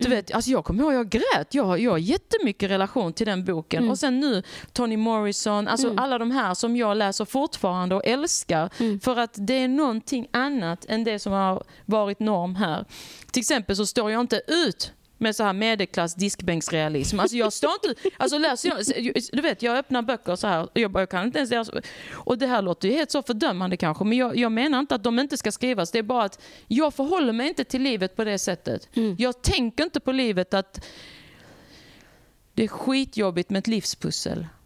[0.00, 1.54] Du vet, alltså jag kommer ihåg jag grät.
[1.54, 3.82] Jag, har- jag har jättemycket relation till den boken.
[3.90, 8.70] Och sen nu Toni Morrison, alltså alla de här som jag läser fortfarande och älskar.
[9.00, 12.84] För att det är någonting annat än det som har varit norm här.
[13.32, 17.20] Till exempel så står jag inte ut med så här medelklass diskbänksrealism.
[17.20, 18.10] Alltså jag står inte...
[18.16, 21.24] Alltså läser jag, du vet, jag öppnar böcker så här och jag, bara, jag kan
[21.24, 21.72] inte ens läsa.
[22.12, 25.04] Och det här låter ju helt så fördömande kanske, men jag, jag menar inte att
[25.04, 25.90] de inte ska skrivas.
[25.90, 28.88] Det är bara att jag förhåller mig inte till livet på det sättet.
[29.18, 30.86] Jag tänker inte på livet att
[32.54, 34.46] det är skitjobbigt med ett livspussel.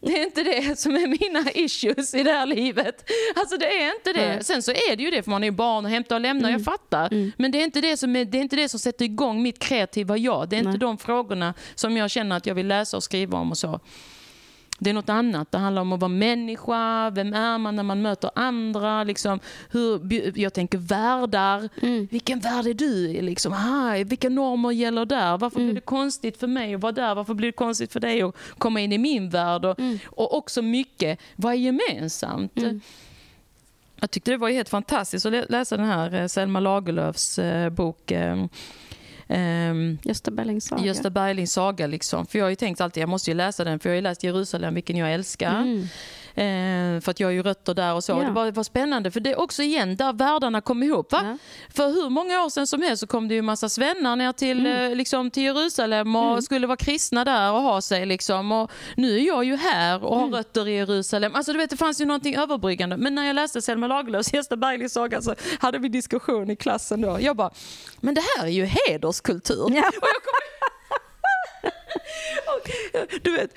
[0.00, 3.10] Det är inte det som är mina issues i det här livet.
[3.36, 4.28] Alltså det är inte det.
[4.28, 4.44] Nej.
[4.44, 6.50] Sen så är det ju det för man är ju barn och hämtar och lämnar,
[6.50, 7.32] jag fattar.
[7.42, 9.58] Men det är, inte det, som är, det är inte det som sätter igång mitt
[9.58, 10.48] kreativa jag.
[10.48, 10.72] Det är Nej.
[10.74, 13.80] inte de frågorna som jag känner att jag vill läsa och skriva om och så.
[14.78, 15.52] Det är något annat.
[15.52, 17.10] Det handlar om att vara människa.
[17.10, 19.04] Vem är man när man möter andra?
[19.04, 21.68] Liksom, hur, jag tänker världar.
[22.10, 23.22] Vilken värld är du?
[23.22, 25.38] Liksom, aha, vilka normer gäller där?
[25.38, 27.14] Varför blir det konstigt för mig att vara där?
[27.14, 29.64] Varför blir det konstigt för dig att komma in i min värld?
[29.64, 32.52] Och, och också mycket, vad är gemensamt?
[34.00, 37.70] Jag tyckte det var helt fantastiskt att lä- läsa den här eh, Selma Lagerlöfs eh,
[37.70, 38.12] bok
[39.28, 40.84] ehm, Gösta Berlings saga.
[40.84, 41.86] Gösta Berlings saga.
[41.86, 42.26] Liksom.
[42.26, 44.74] För jag har tänkt alltid jag måste ju läsa den för jag har läst Jerusalem,
[44.74, 45.60] vilken jag älskar.
[45.60, 45.86] Mm.
[46.38, 48.12] Eh, för att jag har ju rötter där och så.
[48.12, 48.16] Ja.
[48.16, 51.12] Det var, var spännande för det är också igen där världarna kom ihop.
[51.12, 51.20] Va?
[51.24, 51.38] Ja.
[51.74, 54.66] För hur många år sedan som helst så kom det ju massa svennar ner till,
[54.66, 54.90] Mm.
[54.90, 58.06] eh, liksom, till Jerusalem och skulle vara kristna där och ha sig.
[58.06, 58.52] Liksom.
[58.52, 60.34] Och nu är jag ju här och har Mm.
[60.34, 61.34] rötter i Jerusalem.
[61.34, 62.96] Alltså, du vet, det fanns ju någonting överbryggande.
[62.96, 67.00] Men när jag läste Selma Lagerlöfs Gösta Berglings saga så hade vi diskussion i klassen
[67.00, 67.18] då.
[67.20, 67.50] Jag bara,
[68.00, 69.66] men det här är ju hederskultur.
[69.74, 69.90] Ja.
[73.22, 73.50] Du vet,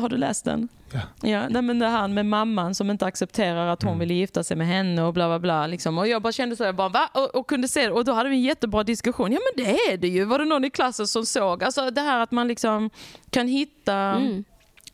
[0.00, 0.68] har du läst den?
[0.92, 1.00] Ja.
[1.28, 3.98] Ja, nej, men det här med mamman som inte accepterar att hon Mm.
[4.00, 5.66] ville gifta sig med henne och bla bla bla.
[5.66, 5.98] Liksom.
[5.98, 7.08] Och jag bara kände så, jag bara va?
[7.14, 7.92] Och, och kunde se det.
[7.92, 9.32] Och då hade vi en jättebra diskussion.
[9.32, 10.24] Ja men det är det ju.
[10.24, 11.64] Var det någon i klassen som såg?
[11.64, 12.90] Alltså det här att man liksom
[13.30, 14.44] kan hitta Mm.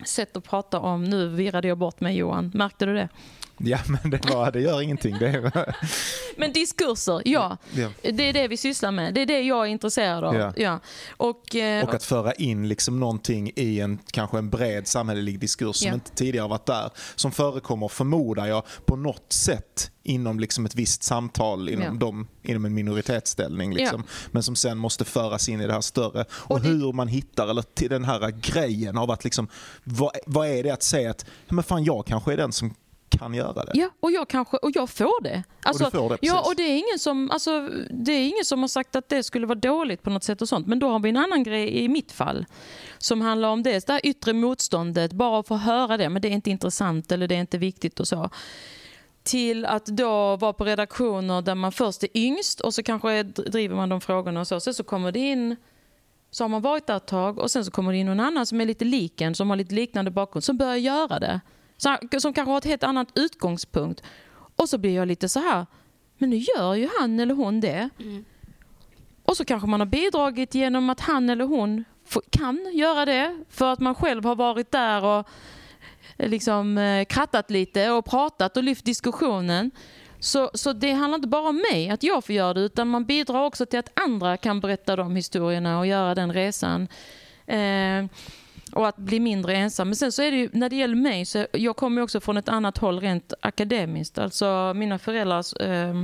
[0.05, 1.05] sätt att prata om.
[1.05, 2.51] Nu virrade jag bort mig Johan.
[2.55, 3.09] Märkte du det?
[3.59, 5.17] Ja, men det, var, det gör ingenting.
[5.19, 5.77] Det är,
[6.37, 7.57] Men diskurser, ja.
[7.75, 7.89] ja.
[8.03, 9.15] Det är det vi sysslar med.
[9.15, 10.35] Det är det jag är intresserad av.
[10.35, 10.53] Ja.
[10.57, 10.81] Ja.
[11.17, 15.77] Och, eh, Och att föra in liksom någonting i en kanske en bred samhällelig diskurs
[15.77, 15.95] som Ja.
[15.95, 16.91] inte tidigare varit där.
[17.15, 21.91] Som förekommer, förmodar jag, på något sätt inom liksom ett visst samtal inom, Ja.
[21.93, 23.75] dem, inom en minoritetsställning.
[23.75, 24.05] Liksom.
[24.31, 26.25] Men som sen måste föras in i det här större.
[26.31, 29.49] Och, det- hur man hittar, eller till den här grejen av att liksom,
[29.85, 32.75] vad, vad är det att säga att ja, men fan, jag kanske är den som
[33.19, 33.73] kan göra det.
[33.75, 35.43] Ja, och jag, kanske, och jag får det.
[35.63, 38.45] Alltså, och du får det, Ja, och det är, ingen som, alltså, det är ingen
[38.45, 40.67] som har sagt att det skulle vara dåligt på något sätt och sånt.
[40.67, 42.47] Men då har vi en annan grej i mitt fall
[42.99, 46.29] som handlar om det, det här yttre motståndet, bara att få höra det, men det
[46.29, 48.31] är inte intressant eller det är inte viktigt och så.
[49.23, 53.77] Till att då vara på redaktioner där man först är yngst och så kanske driver
[53.77, 54.61] man de frågorna och så.
[54.61, 55.57] Sen så kommer det in
[56.31, 58.47] så har man varit där ett tag och sen så kommer det in någon annan
[58.47, 61.41] som är lite lik en, som har lite liknande bakgrund, som börjar göra det.
[61.77, 64.03] Som kanske har ett helt annat utgångspunkt.
[64.57, 65.67] Och så blir jag lite så här,
[66.19, 67.91] men nu gör ju han eller hon det.
[69.23, 71.85] Och så kanske man har bidragit genom att han eller hon
[72.31, 75.29] kan göra det för att man själv har varit där och
[76.17, 79.71] eh, liksom eh, krattat lite och pratat och lyft diskussionen.
[80.21, 83.05] Så, så det handlar inte bara om mig, att jag får göra det, utan man
[83.05, 86.89] bidrar också till att andra kan berätta de historierna och göra den resan.
[87.47, 88.05] Eh,
[88.75, 89.89] och att bli mindre ensam.
[89.89, 92.37] Men sen så är det ju, när det gäller mig, så jag kommer också från
[92.37, 94.19] ett annat håll rent akademiskt.
[94.19, 95.95] Alltså mina föräldrar, eh,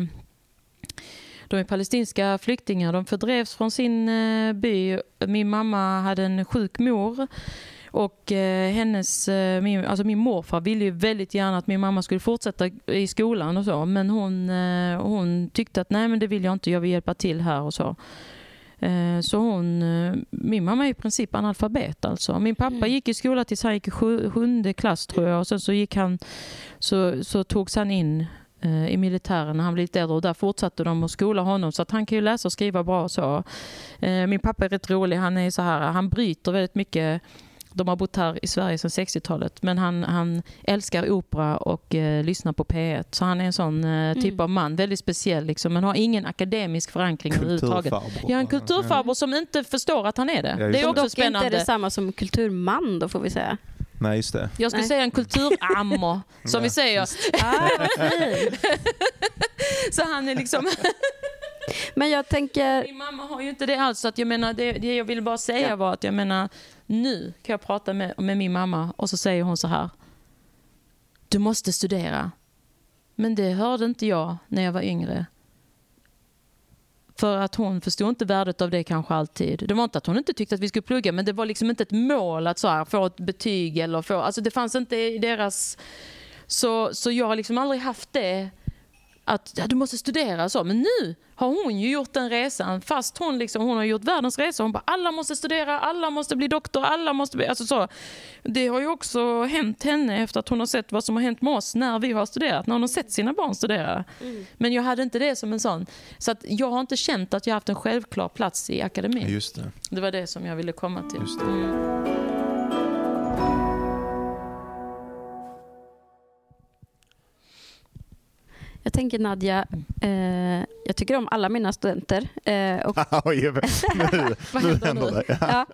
[1.48, 2.92] de är palestinska flyktingar.
[2.92, 4.98] De fördrevs från sin eh, by.
[5.18, 7.26] Min mamma hade en sjuk mor.
[7.92, 12.02] Och eh, hennes, eh, min, alltså min morfar ville ju väldigt gärna att min mamma
[12.02, 13.85] skulle fortsätta i skolan och så.
[13.85, 17.14] Men hon, eh, hon tyckte att nej men det vill jag inte, jag vill hjälpa
[17.14, 17.96] till här och så.
[18.81, 22.38] Eh, Så hon, eh, min mamma är i princip analfabet alltså.
[22.38, 22.90] Min pappa Mm.
[22.90, 25.73] gick i skola tills han gick i sju, sjunde klass tror jag och sen så
[25.73, 26.19] gick han,
[26.79, 28.27] så, så togs han in
[28.61, 31.73] eh, i militären när han blev lite äldre och där fortsatte de att skola honom
[31.73, 33.43] så att han kan ju läsa och skriva bra och så.
[34.29, 37.23] Min pappa är rätt rolig, han är så här, han bryter väldigt mycket
[37.72, 42.24] de har bott här i Sverige sedan 60-talet men han, han älskar opera och eh,
[42.24, 44.40] lyssnar på P1 så han är en sån eh, typ Mm.
[44.40, 47.94] av man, väldigt speciell liksom, men har ingen akademisk förankring överhuvudtaget.
[48.28, 50.56] Ja, en kulturfarbror som inte förstår att han är det.
[50.59, 51.46] Ja, det är också Dock spännande.
[51.46, 53.56] inte detsamma som kulturman då får vi säga.
[54.00, 54.50] Nej, just det.
[54.59, 54.88] Jag skulle Nej.
[54.88, 57.02] säga en kulturammo, som Ja, vi säger.
[57.02, 57.06] Ah.
[59.92, 60.66] Så han är liksom...
[61.94, 64.01] Men jag tänker, Min mamma har ju inte det alls.
[64.01, 65.77] Så att jag menar, det, det jag ville bara säga Ja.
[65.77, 66.49] var att jag menar,
[66.87, 69.90] nu kan jag prata med, med min mamma och så säger hon så här.
[71.29, 72.31] Du måste studera.
[73.14, 75.27] Men det hörde inte jag när jag var yngre.
[77.18, 79.64] För att hon förstod inte värdet av det kanske alltid.
[79.68, 81.70] Det var inte att hon inte tyckte att vi skulle plugga men det var liksom
[81.70, 84.96] inte ett mål att så här, få ett betyg eller få, alltså det fanns inte
[84.96, 85.79] i deras...
[86.46, 88.51] Så, så jag har liksom aldrig haft det
[89.31, 90.64] att ja, du måste studera och så.
[90.64, 94.38] Men nu har hon ju gjort den resan fast hon, liksom, hon har gjort världens
[94.38, 94.62] resa.
[94.62, 97.47] Hon bara alla måste studera, alla måste bli doktor, alla måste bli...
[97.47, 97.88] Alltså så.
[98.43, 101.43] Det har ju också hänt henne efter att hon har sett vad som har hänt
[101.43, 102.66] med oss när vi har studerat.
[102.66, 104.05] När hon har sett sina barn studera.
[104.55, 105.87] Men jag hade inte det som en sån.
[106.19, 109.29] Så att jag har inte känt att jag haft en självklar plats i akademin.
[109.29, 109.73] Just det.
[109.90, 112.30] Det var det som jag ville komma till.
[118.83, 119.66] Jag tänker Nadja,
[120.01, 122.29] eh, jag tycker om alla mina studenter.
[122.45, 123.53] Eh, och, Oj,
[123.95, 125.38] nu, Vad nu händer det.
[125.40, 125.66] ja,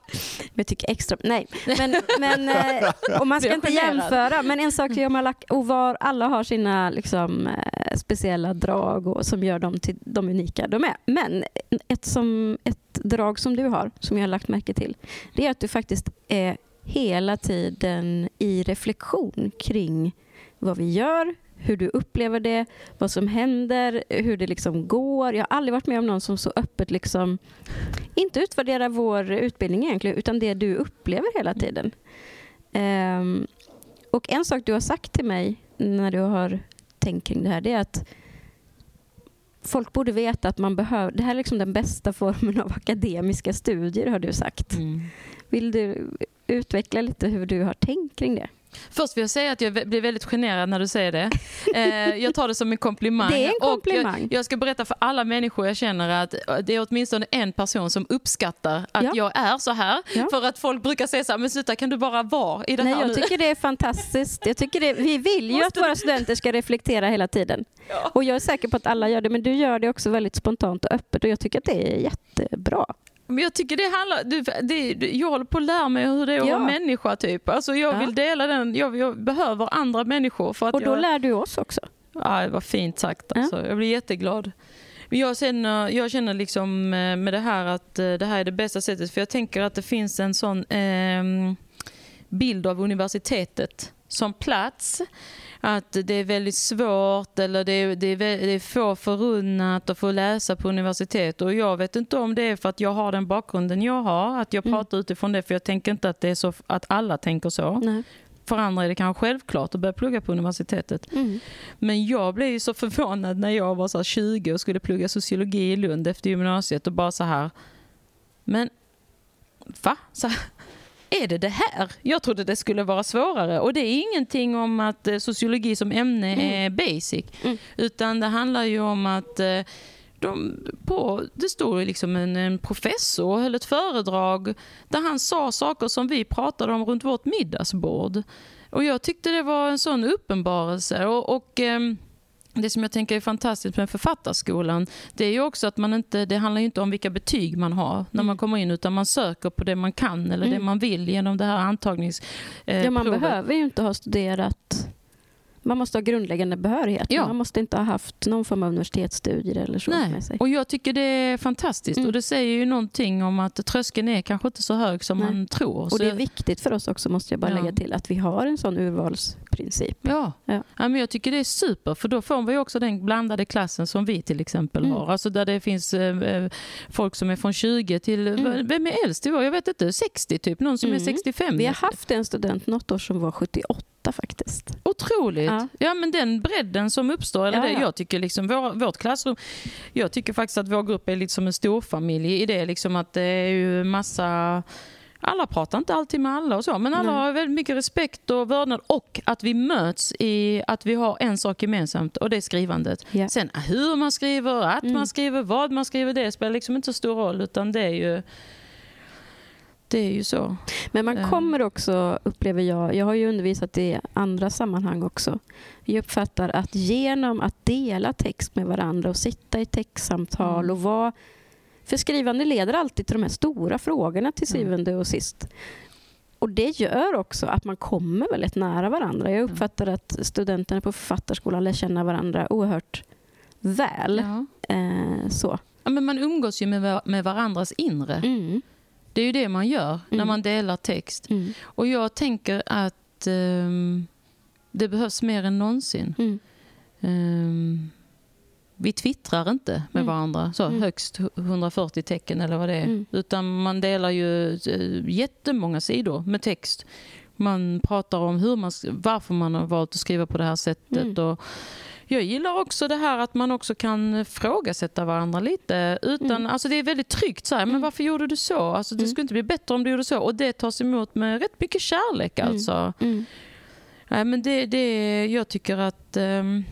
[0.55, 1.47] jag tycker extra, nej.
[1.79, 2.90] Men, men, eh,
[3.21, 6.45] och man ska inte jämföra, men en sak är om alla, och var alla har
[6.45, 10.97] sina liksom, eh, speciella drag och, som gör dem till de unika de är.
[11.07, 11.45] Men
[11.88, 14.97] ett, som, ett drag som du har, som jag har lagt märke till,
[15.35, 20.12] det är att du faktiskt är hela tiden i reflektion kring
[20.59, 22.66] vad vi gör, hur du upplever det,
[22.99, 25.35] vad som händer, hur det liksom går.
[25.35, 27.38] Jag har aldrig varit med om någon som så öppet liksom
[28.14, 31.90] inte utvärderar vår utbildning egentligen, utan det du upplever hela tiden.
[32.73, 33.47] Ehm,
[34.11, 36.59] Och en sak du har sagt till mig när du har
[36.99, 38.09] tänkt kring det här, det är att
[39.62, 43.53] folk borde veta att man behöver, det här är liksom den bästa formen av akademiska
[43.53, 44.75] studier har du sagt.
[44.75, 45.01] Mm.
[45.49, 46.11] Vill du
[46.47, 48.49] utveckla lite hur du har tänkt kring det?
[48.90, 51.31] Först vill jag säga att jag blir väldigt generad när du säger det.
[51.74, 53.31] Eh, jag tar det som en komplimang.
[53.31, 54.20] Det är en komplimang.
[54.20, 56.35] jag, jag ska berätta för alla människor jag känner att
[56.66, 59.11] det är åtminstone en person som uppskattar att Ja.
[59.14, 60.02] jag är så här.
[60.14, 60.26] Ja.
[60.31, 62.85] För att folk brukar säga så här, men sluta kan du bara vara i det
[62.85, 63.14] Nej, här jag nu?
[63.14, 64.46] tycker det är fantastiskt.
[64.46, 67.64] Jag tycker det, vi vill ju att våra studenter ska reflektera hela tiden.
[67.88, 68.11] Ja.
[68.14, 70.37] Och jag är säker på att alla gör det, men du gör det också väldigt
[70.37, 72.87] spontant och öppet och jag tycker att det är jättebra.
[73.26, 74.24] Men jag tycker det handlar,
[74.62, 76.58] det, du- jag håller på att lära mig hur det är att Ja.
[76.58, 77.48] vara människa typ.
[77.48, 77.98] Alltså jag Ja.
[77.98, 81.00] vill dela den, jag, jag behöver andra människor för att Och då jag...
[81.00, 81.80] lär du oss också.
[82.14, 83.26] Ja, det var fint sagt.
[83.34, 83.40] Ja.
[83.40, 83.66] Alltså.
[83.66, 84.52] Jag blir jätteglad.
[85.08, 88.44] Men Jag känner, jag känner liksom eh, med det här att eh, det här är
[88.44, 89.10] det bästa sättet.
[89.10, 91.56] För jag tänker att det finns en sån ehm,
[92.28, 95.02] bild av universitetet som plats.
[95.68, 99.98] Att det är väldigt svårt eller det är, det är, det är få förunnat att
[99.98, 101.42] få läsa på universitet.
[101.42, 104.40] Och jag vet inte om det är för att jag har den bakgrunden jag har.
[104.40, 104.79] Att jag Mm.
[104.79, 105.42] pratar utifrån det.
[105.42, 107.79] För jag tänker inte att det är så att alla tänker så.
[107.79, 108.02] Nej.
[108.44, 111.12] För andra är det kanske självklart att börja plugga på universitetet.
[111.12, 111.40] Mm.
[111.79, 115.09] Men jag blev ju så förvånad när jag var så här 20 och skulle plugga
[115.09, 117.50] sociologi i Lund efter gymnasiet och bara så här.
[118.44, 118.70] Men
[119.83, 119.96] va?
[120.12, 120.38] Så här,
[121.11, 121.92] är det det här?
[122.03, 123.61] Jag trodde det skulle vara svårare.
[123.61, 127.25] Och det är ingenting om att eh, sociologi som ämne är basic.
[127.42, 127.59] Mm.
[127.77, 129.61] Utan det handlar ju om att eh,
[130.19, 134.55] de, på, det stod liksom en, en professor och höll ett föredrag
[134.88, 138.23] där han sa saker som vi pratade om runt vårt middagsbord.
[138.71, 141.07] Och jag tyckte det var en sån uppenbarelse.
[141.07, 141.97] Och, och ehm,
[142.62, 146.25] det som jag tänker är fantastiskt med författarskolan det är ju också att man inte,
[146.25, 148.37] det handlar inte om vilka betyg man har när man Mm.
[148.38, 150.64] kommer in utan man söker på det man kan eller det Mm.
[150.64, 152.23] man vill genom det här antagnings...
[152.66, 153.21] Eh, Ja, man provet.
[153.21, 154.88] behöver ju inte ha studerat
[155.66, 157.07] man måste ha grundläggande behörighet.
[157.11, 157.26] Ja.
[157.26, 160.11] Man måste inte ha haft någon form av universitetsstudier eller så Nej.
[160.11, 160.37] med sig.
[160.40, 162.07] Och jag tycker det är fantastiskt Mm.
[162.07, 165.26] och det säger ju någonting om att tröskeln är kanske inte så hög som Nej.
[165.35, 165.92] man tror.
[165.92, 167.57] Och det är viktigt för oss också, måste jag bara Ja.
[167.62, 169.98] lägga till, att vi har en sån urvalsprincip.
[170.02, 170.33] Ja.
[170.44, 170.62] Ja.
[170.79, 170.88] Ja.
[170.88, 174.05] men jag tycker det är super för då får vi också den blandade klassen som
[174.05, 174.96] vi till exempel Mm.
[174.96, 175.12] har.
[175.12, 176.48] Alltså där det finns eh,
[176.90, 178.66] folk som är från 20 till, Mm.
[178.66, 179.42] vem är äldst i år?
[179.44, 181.05] Jag vet inte, 60 typ, någon som är Mm.
[181.07, 181.57] 65.
[181.59, 184.71] Vi har haft en student något år som var 78 faktiskt.
[184.83, 185.51] Otroligt.
[185.51, 185.69] Ja.
[185.79, 185.95] Ja.
[185.95, 187.47] men den bredden som uppstår.
[187.47, 187.81] Eller Ja, det, ja.
[187.81, 189.37] Jag tycker liksom vår, vårt klassrum,
[189.92, 193.12] jag tycker faktiskt att vår grupp är lite som en storfamilj i det liksom att
[193.12, 194.62] det är ju massa
[195.21, 197.21] alla pratar inte alltid med alla och så, men alla Nej.
[197.21, 201.38] har väldigt mycket respekt och vördnad och att vi möts i att vi har en
[201.38, 203.07] sak gemensamt och det är skrivandet.
[203.11, 203.29] Ja.
[203.29, 204.95] Sen hur man skriver, att Mm.
[204.95, 207.88] man skriver, vad man skriver, det spelar liksom inte så stor roll utan det är
[207.88, 208.23] ju
[209.88, 210.57] det är ju så.
[210.92, 211.31] Men man Eh.
[211.31, 215.38] kommer också, upplever jag, jag har ju undervisat i andra sammanhang också.
[215.85, 220.70] Vi uppfattar att genom att dela text med varandra och sitta i textsamtal Mm.
[220.77, 221.12] och vara...
[221.85, 224.62] För skrivande leder alltid till de här stora frågorna till Mm.
[224.66, 225.49] syvende och sist.
[226.38, 229.31] Och det gör också att man kommer väldigt nära varandra.
[229.31, 233.03] Jag uppfattar att studenterna på författarskolan lär känna varandra oerhört
[233.61, 234.22] väl.
[234.25, 234.46] Ja.
[234.75, 235.59] Eh, så.
[235.85, 238.14] Ja, men man umgås ju med, va- med varandras inre.
[238.14, 238.62] Mm.
[239.16, 240.26] Det är ju det man gör när Mm.
[240.29, 241.31] man delar text.
[241.31, 241.52] Mm.
[241.62, 244.07] Och jag tänker att ehm,
[244.72, 246.14] det behövs mer än någonsin.
[246.18, 246.38] Mm.
[247.00, 247.90] Ehm,
[248.76, 250.07] vi twittrar inte med Mm.
[250.07, 250.83] varandra så Mm.
[250.83, 252.85] högst 140 tecken eller vad det är.
[252.85, 253.07] Mm.
[253.11, 256.87] Utan man delar ju eh, jättemånga sidor med text.
[257.37, 261.18] Man pratar om hur man, varför man har valt att skriva på det här sättet.
[261.18, 261.40] Och
[262.07, 265.99] jag gillar också det här att man också kan frågasätta varandra lite.
[266.03, 266.47] Utan, Mm.
[266.47, 267.47] alltså det är väldigt tryggt.
[267.47, 267.83] Så här, men Mm.
[267.83, 268.59] varför gjorde du så?
[268.61, 269.11] Alltså, det Mm.
[269.11, 270.19] skulle inte bli bättre om du gjorde så.
[270.19, 272.38] Och det tas emot med rätt mycket kärlek.
[272.38, 272.53] Mm.
[272.53, 272.92] Alltså.
[274.09, 276.64] Nej, men det, det, jag tycker att ehm,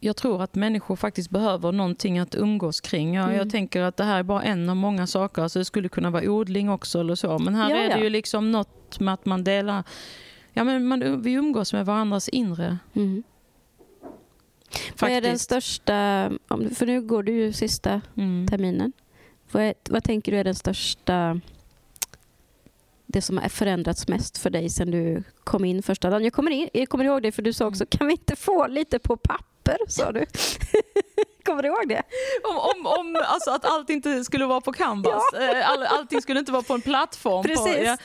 [0.00, 3.14] jag tror att människor faktiskt behöver någonting att umgås kring.
[3.14, 3.36] Ja, Mm.
[3.36, 5.42] Jag tänker att det här är bara en av många saker.
[5.42, 7.38] Alltså det skulle kunna vara odling också eller så.
[7.38, 8.02] Men här Ja, är det ja.
[8.04, 9.82] ju liksom något med att man delar...
[10.52, 12.78] Ja, men man, vi umgås med varandras inre.
[12.94, 13.22] Mm.
[15.00, 15.92] Vad är den största,
[16.74, 18.46] för nu går du ju sista Mm.
[18.48, 18.92] terminen.
[19.50, 21.40] Vad, är, vad tänker du är den största,
[23.06, 26.24] det som har förändrats mest för dig sen du kom in första dagen?
[26.24, 28.66] Jag kommer, in, jag kommer ihåg det för du sa också, kan vi inte få
[28.66, 29.76] lite på papper?
[29.88, 30.24] sa du.
[31.48, 32.02] kommer du ihåg det?
[32.44, 35.22] Om, om, om alltså att allt inte skulle vara på Canvas.
[35.40, 37.42] Eh, All, allting skulle inte vara på en plattform.
[37.42, 37.86] På, Precis.
[37.86, 37.96] ja.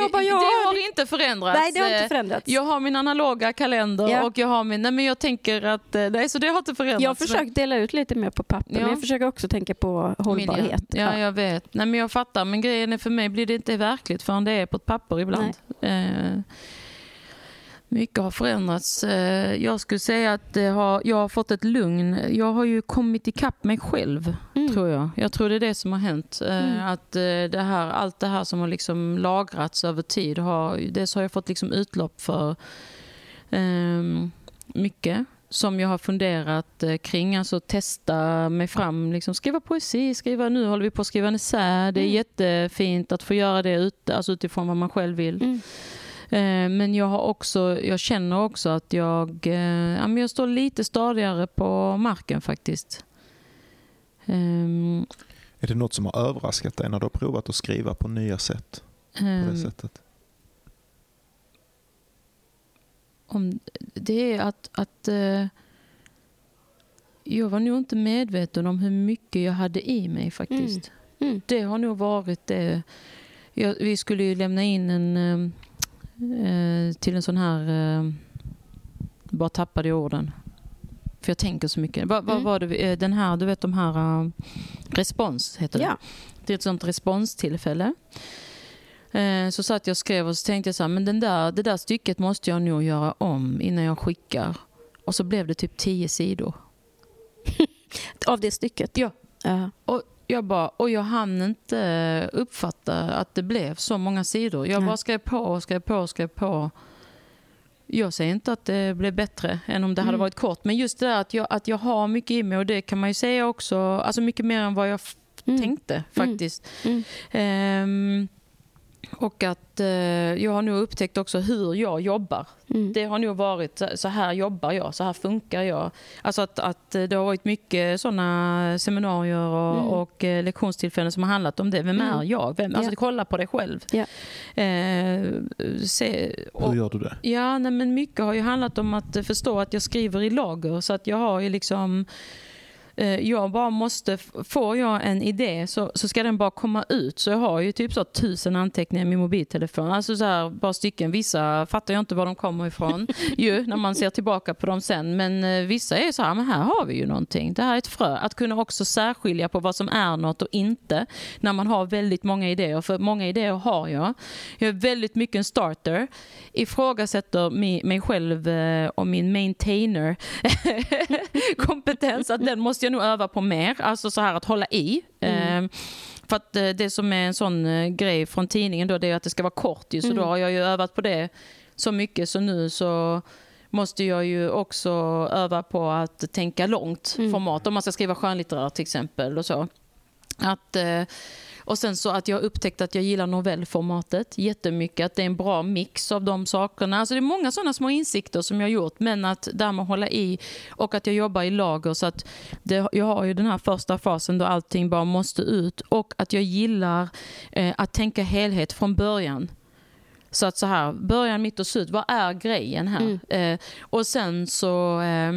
[0.00, 1.58] Jag bara, det ja, har inte förändrats.
[1.60, 2.48] Nej, det har inte Eh, förändrats.
[2.48, 4.22] Jag har min analoga kalender Ja.
[4.24, 4.82] och jag har min...
[4.82, 5.94] Nej, men jag tänker att...
[5.94, 7.02] eh, Nej, så det har inte förändrats.
[7.02, 8.80] Jag har försökt dela ut lite mer på papper, Ja.
[8.80, 10.82] men jag försöker också tänka på hållbarhet.
[10.88, 11.74] Ja, jag vet.
[11.74, 12.44] Nej, men jag fattar.
[12.44, 15.20] Men grejen är för mig blir det inte verkligt förrän det är på ett papper
[15.20, 15.54] ibland.
[15.82, 15.90] Eh,
[17.92, 19.04] Mycket har förändrats.
[19.04, 22.16] Eh, Jag skulle säga att har, jag har fått ett lugn.
[22.30, 24.72] Jag har ju kommit ikapp mig själv, Mm.
[24.72, 25.10] tror jag.
[25.16, 26.40] Jag tror det är det som har hänt.
[26.48, 26.86] Eh, Mm.
[26.86, 27.20] Att eh,
[27.50, 31.32] det här, allt det här som har liksom lagrats över tid, har, dels har jag
[31.32, 32.56] fått liksom utlopp för
[33.50, 34.30] ehm,
[34.66, 37.36] mycket som jag har funderat kring.
[37.36, 41.34] Alltså testa mig fram, liksom skriva poesi, skriva, nu håller vi på att skriva en
[41.34, 41.90] essä.
[41.92, 42.10] Det är Mm.
[42.14, 45.60] jättefint att få göra det ut, alltså utifrån vad man själv vill.
[46.30, 46.72] Mm.
[46.72, 51.46] Eh, Men jag, har också, jag känner också att jag, eh, jag står lite stadigare
[51.46, 53.04] på marken faktiskt.
[54.26, 55.06] Ehm,
[55.60, 58.38] Är det något som har överraskat dig när du har provat att skriva på nya
[58.38, 58.82] sätt?
[59.18, 60.02] På det ehm, sättet?
[63.34, 63.60] om,
[63.94, 65.46] det är att, att eh,
[67.24, 70.90] jag var nog inte medveten om hur mycket jag hade i mig faktiskt.
[71.18, 71.40] Mm.
[71.46, 72.82] Det har nog varit det.
[73.54, 75.52] Jag, vi skulle ju lämna in en
[76.22, 77.68] eh, till en sån här...
[77.98, 78.10] Eh,
[79.24, 80.30] bara tappade jag orden.
[81.20, 82.08] För jag tänker så mycket.
[82.08, 82.44] Vad Mm.
[82.44, 82.74] var det?
[82.76, 84.20] eh, Den här, du vet de här...
[84.24, 84.30] eh,
[84.90, 85.84] respons heter det.
[85.84, 85.96] Ja.
[86.46, 87.94] Det är ett sånt responstillfälle.
[89.12, 91.52] Eh, Så satt jag och skrev och så tänkte jag så här, men den där,
[91.52, 94.56] det där stycket måste jag nog göra om innan jag skickar.
[95.04, 96.54] Och så blev det typ tio sidor.
[98.26, 98.98] Av det stycket?
[98.98, 99.10] Ja.
[99.44, 99.70] Ja.
[99.84, 104.66] Och jag bara, och jag hann inte uppfatta att det blev så många sidor.
[104.66, 104.86] Jag Nej.
[104.86, 106.70] bara skrev på och skrev på och skrev på.
[107.86, 110.20] Jag säger inte att det blev bättre än om det hade Mm.
[110.20, 110.64] varit kort.
[110.64, 112.98] Men just det där att jag, att jag har mycket i mig och det kan
[113.00, 115.00] man ju säga också, alltså mycket mer än vad jag
[115.46, 115.60] Mm.
[115.60, 116.66] tänkte faktiskt.
[116.84, 117.02] Mm.
[117.30, 118.28] Ehm,
[119.16, 119.86] och att eh,
[120.34, 122.46] jag har nog upptäckt också hur jag jobbar.
[122.70, 122.92] Mm.
[122.92, 125.90] Det har nog varit så här jobbar jag, så här funkar jag.
[126.22, 129.86] Alltså att, att det har varit mycket sådana seminarier och, Mm.
[129.88, 131.82] och eh, lektionstillfällen som har handlat om det.
[131.82, 132.18] Vem Mm.
[132.18, 132.54] är jag?
[132.56, 132.96] Vem, alltså Ja.
[132.96, 133.80] kolla på dig själv.
[133.92, 134.04] Ja.
[134.62, 135.24] Eh,
[135.86, 137.16] se, och, Hur gör du det?
[137.22, 140.30] Ja, nej, men mycket har ju handlat om att eh, förstå att jag skriver i
[140.30, 140.80] lager.
[140.80, 142.04] Så att jag har ju liksom...
[143.00, 147.18] eh, Jag bara måste, får jag en idé så, så ska den bara komma ut.
[147.18, 149.90] Så jag har ju typ så tusen anteckningar i min mobiltelefon.
[149.92, 151.10] Alltså så här, bara stycken.
[151.10, 154.80] Vissa fattar jag inte var de kommer ifrån ju, när man ser tillbaka på dem
[154.80, 155.16] sen.
[155.16, 157.52] Men eh, vissa är så här, men här har vi ju någonting.
[157.52, 158.16] Det här är ett frö.
[158.16, 161.06] Att kunna också särskilja på vad som är något och inte.
[161.40, 162.80] När man har väldigt många idéer.
[162.80, 164.14] För många idéer har jag.
[164.58, 166.06] Jag är väldigt mycket en starter.
[166.52, 170.16] Ifrågasätter mi- mig själv eh, och min maintainer
[171.56, 172.30] kompetens.
[172.30, 173.76] Att den måste jag nog öva på mer.
[173.80, 175.02] Alltså så här att hålla i.
[175.20, 175.64] Mm.
[175.64, 175.70] Eh,
[176.28, 179.14] För att eh, det som är en sån eh, grej från tidningen då, det är
[179.16, 179.92] att det ska vara kort.
[179.94, 180.16] Ju, så Mm.
[180.16, 181.28] då har jag ju övat på det
[181.76, 183.22] så mycket så nu så
[183.70, 184.90] måste jag ju också
[185.32, 187.30] öva på att tänka långt Mm.
[187.32, 187.66] format.
[187.66, 189.68] Om man ska skriva skönlitterär till exempel och så.
[190.38, 191.02] Att, eh,
[191.64, 195.06] och sen så att jag har upptäckt att jag gillar novellformatet jättemycket.
[195.06, 196.98] Att det är en bra mix av de sakerna.
[196.98, 198.94] Alltså det är många sådana små insikter som jag har gjort.
[199.00, 200.38] Men att där med att hålla i
[200.70, 201.94] och att jag jobbar i lager.
[201.94, 202.26] Så att
[202.62, 205.80] det, jag har ju den här första fasen då allting bara måste ut.
[205.80, 207.08] Och att jag gillar
[207.52, 209.50] eh, att tänka helhet från början.
[210.30, 211.90] Så att så här, början, mitt och slut.
[211.90, 213.00] Vad är grejen här?
[213.00, 213.52] Mm.
[213.54, 215.32] Eh, och sen så eh,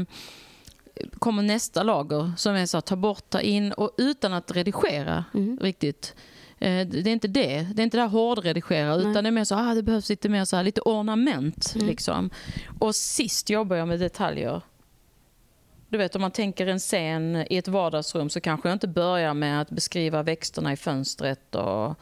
[1.20, 5.26] kommer nästa lager som är så här, ta bort, ta in och utan att redigera
[5.34, 5.60] Mm.
[5.62, 6.16] riktigt.
[6.60, 7.68] Eh, Det är inte det.
[7.74, 9.12] Det är inte det här hårdredigera Nej.
[9.12, 11.74] utan det är mer så ah, det behövs lite mer så här, lite ornament.
[11.76, 11.88] Mm.
[11.88, 12.30] Liksom.
[12.80, 14.62] Och sist jobbar jag med detaljer.
[15.89, 19.34] Du vet om man tänker en scen i ett vardagsrum så kanske jag inte börjar
[19.34, 21.95] med att beskriva växterna i fönstret och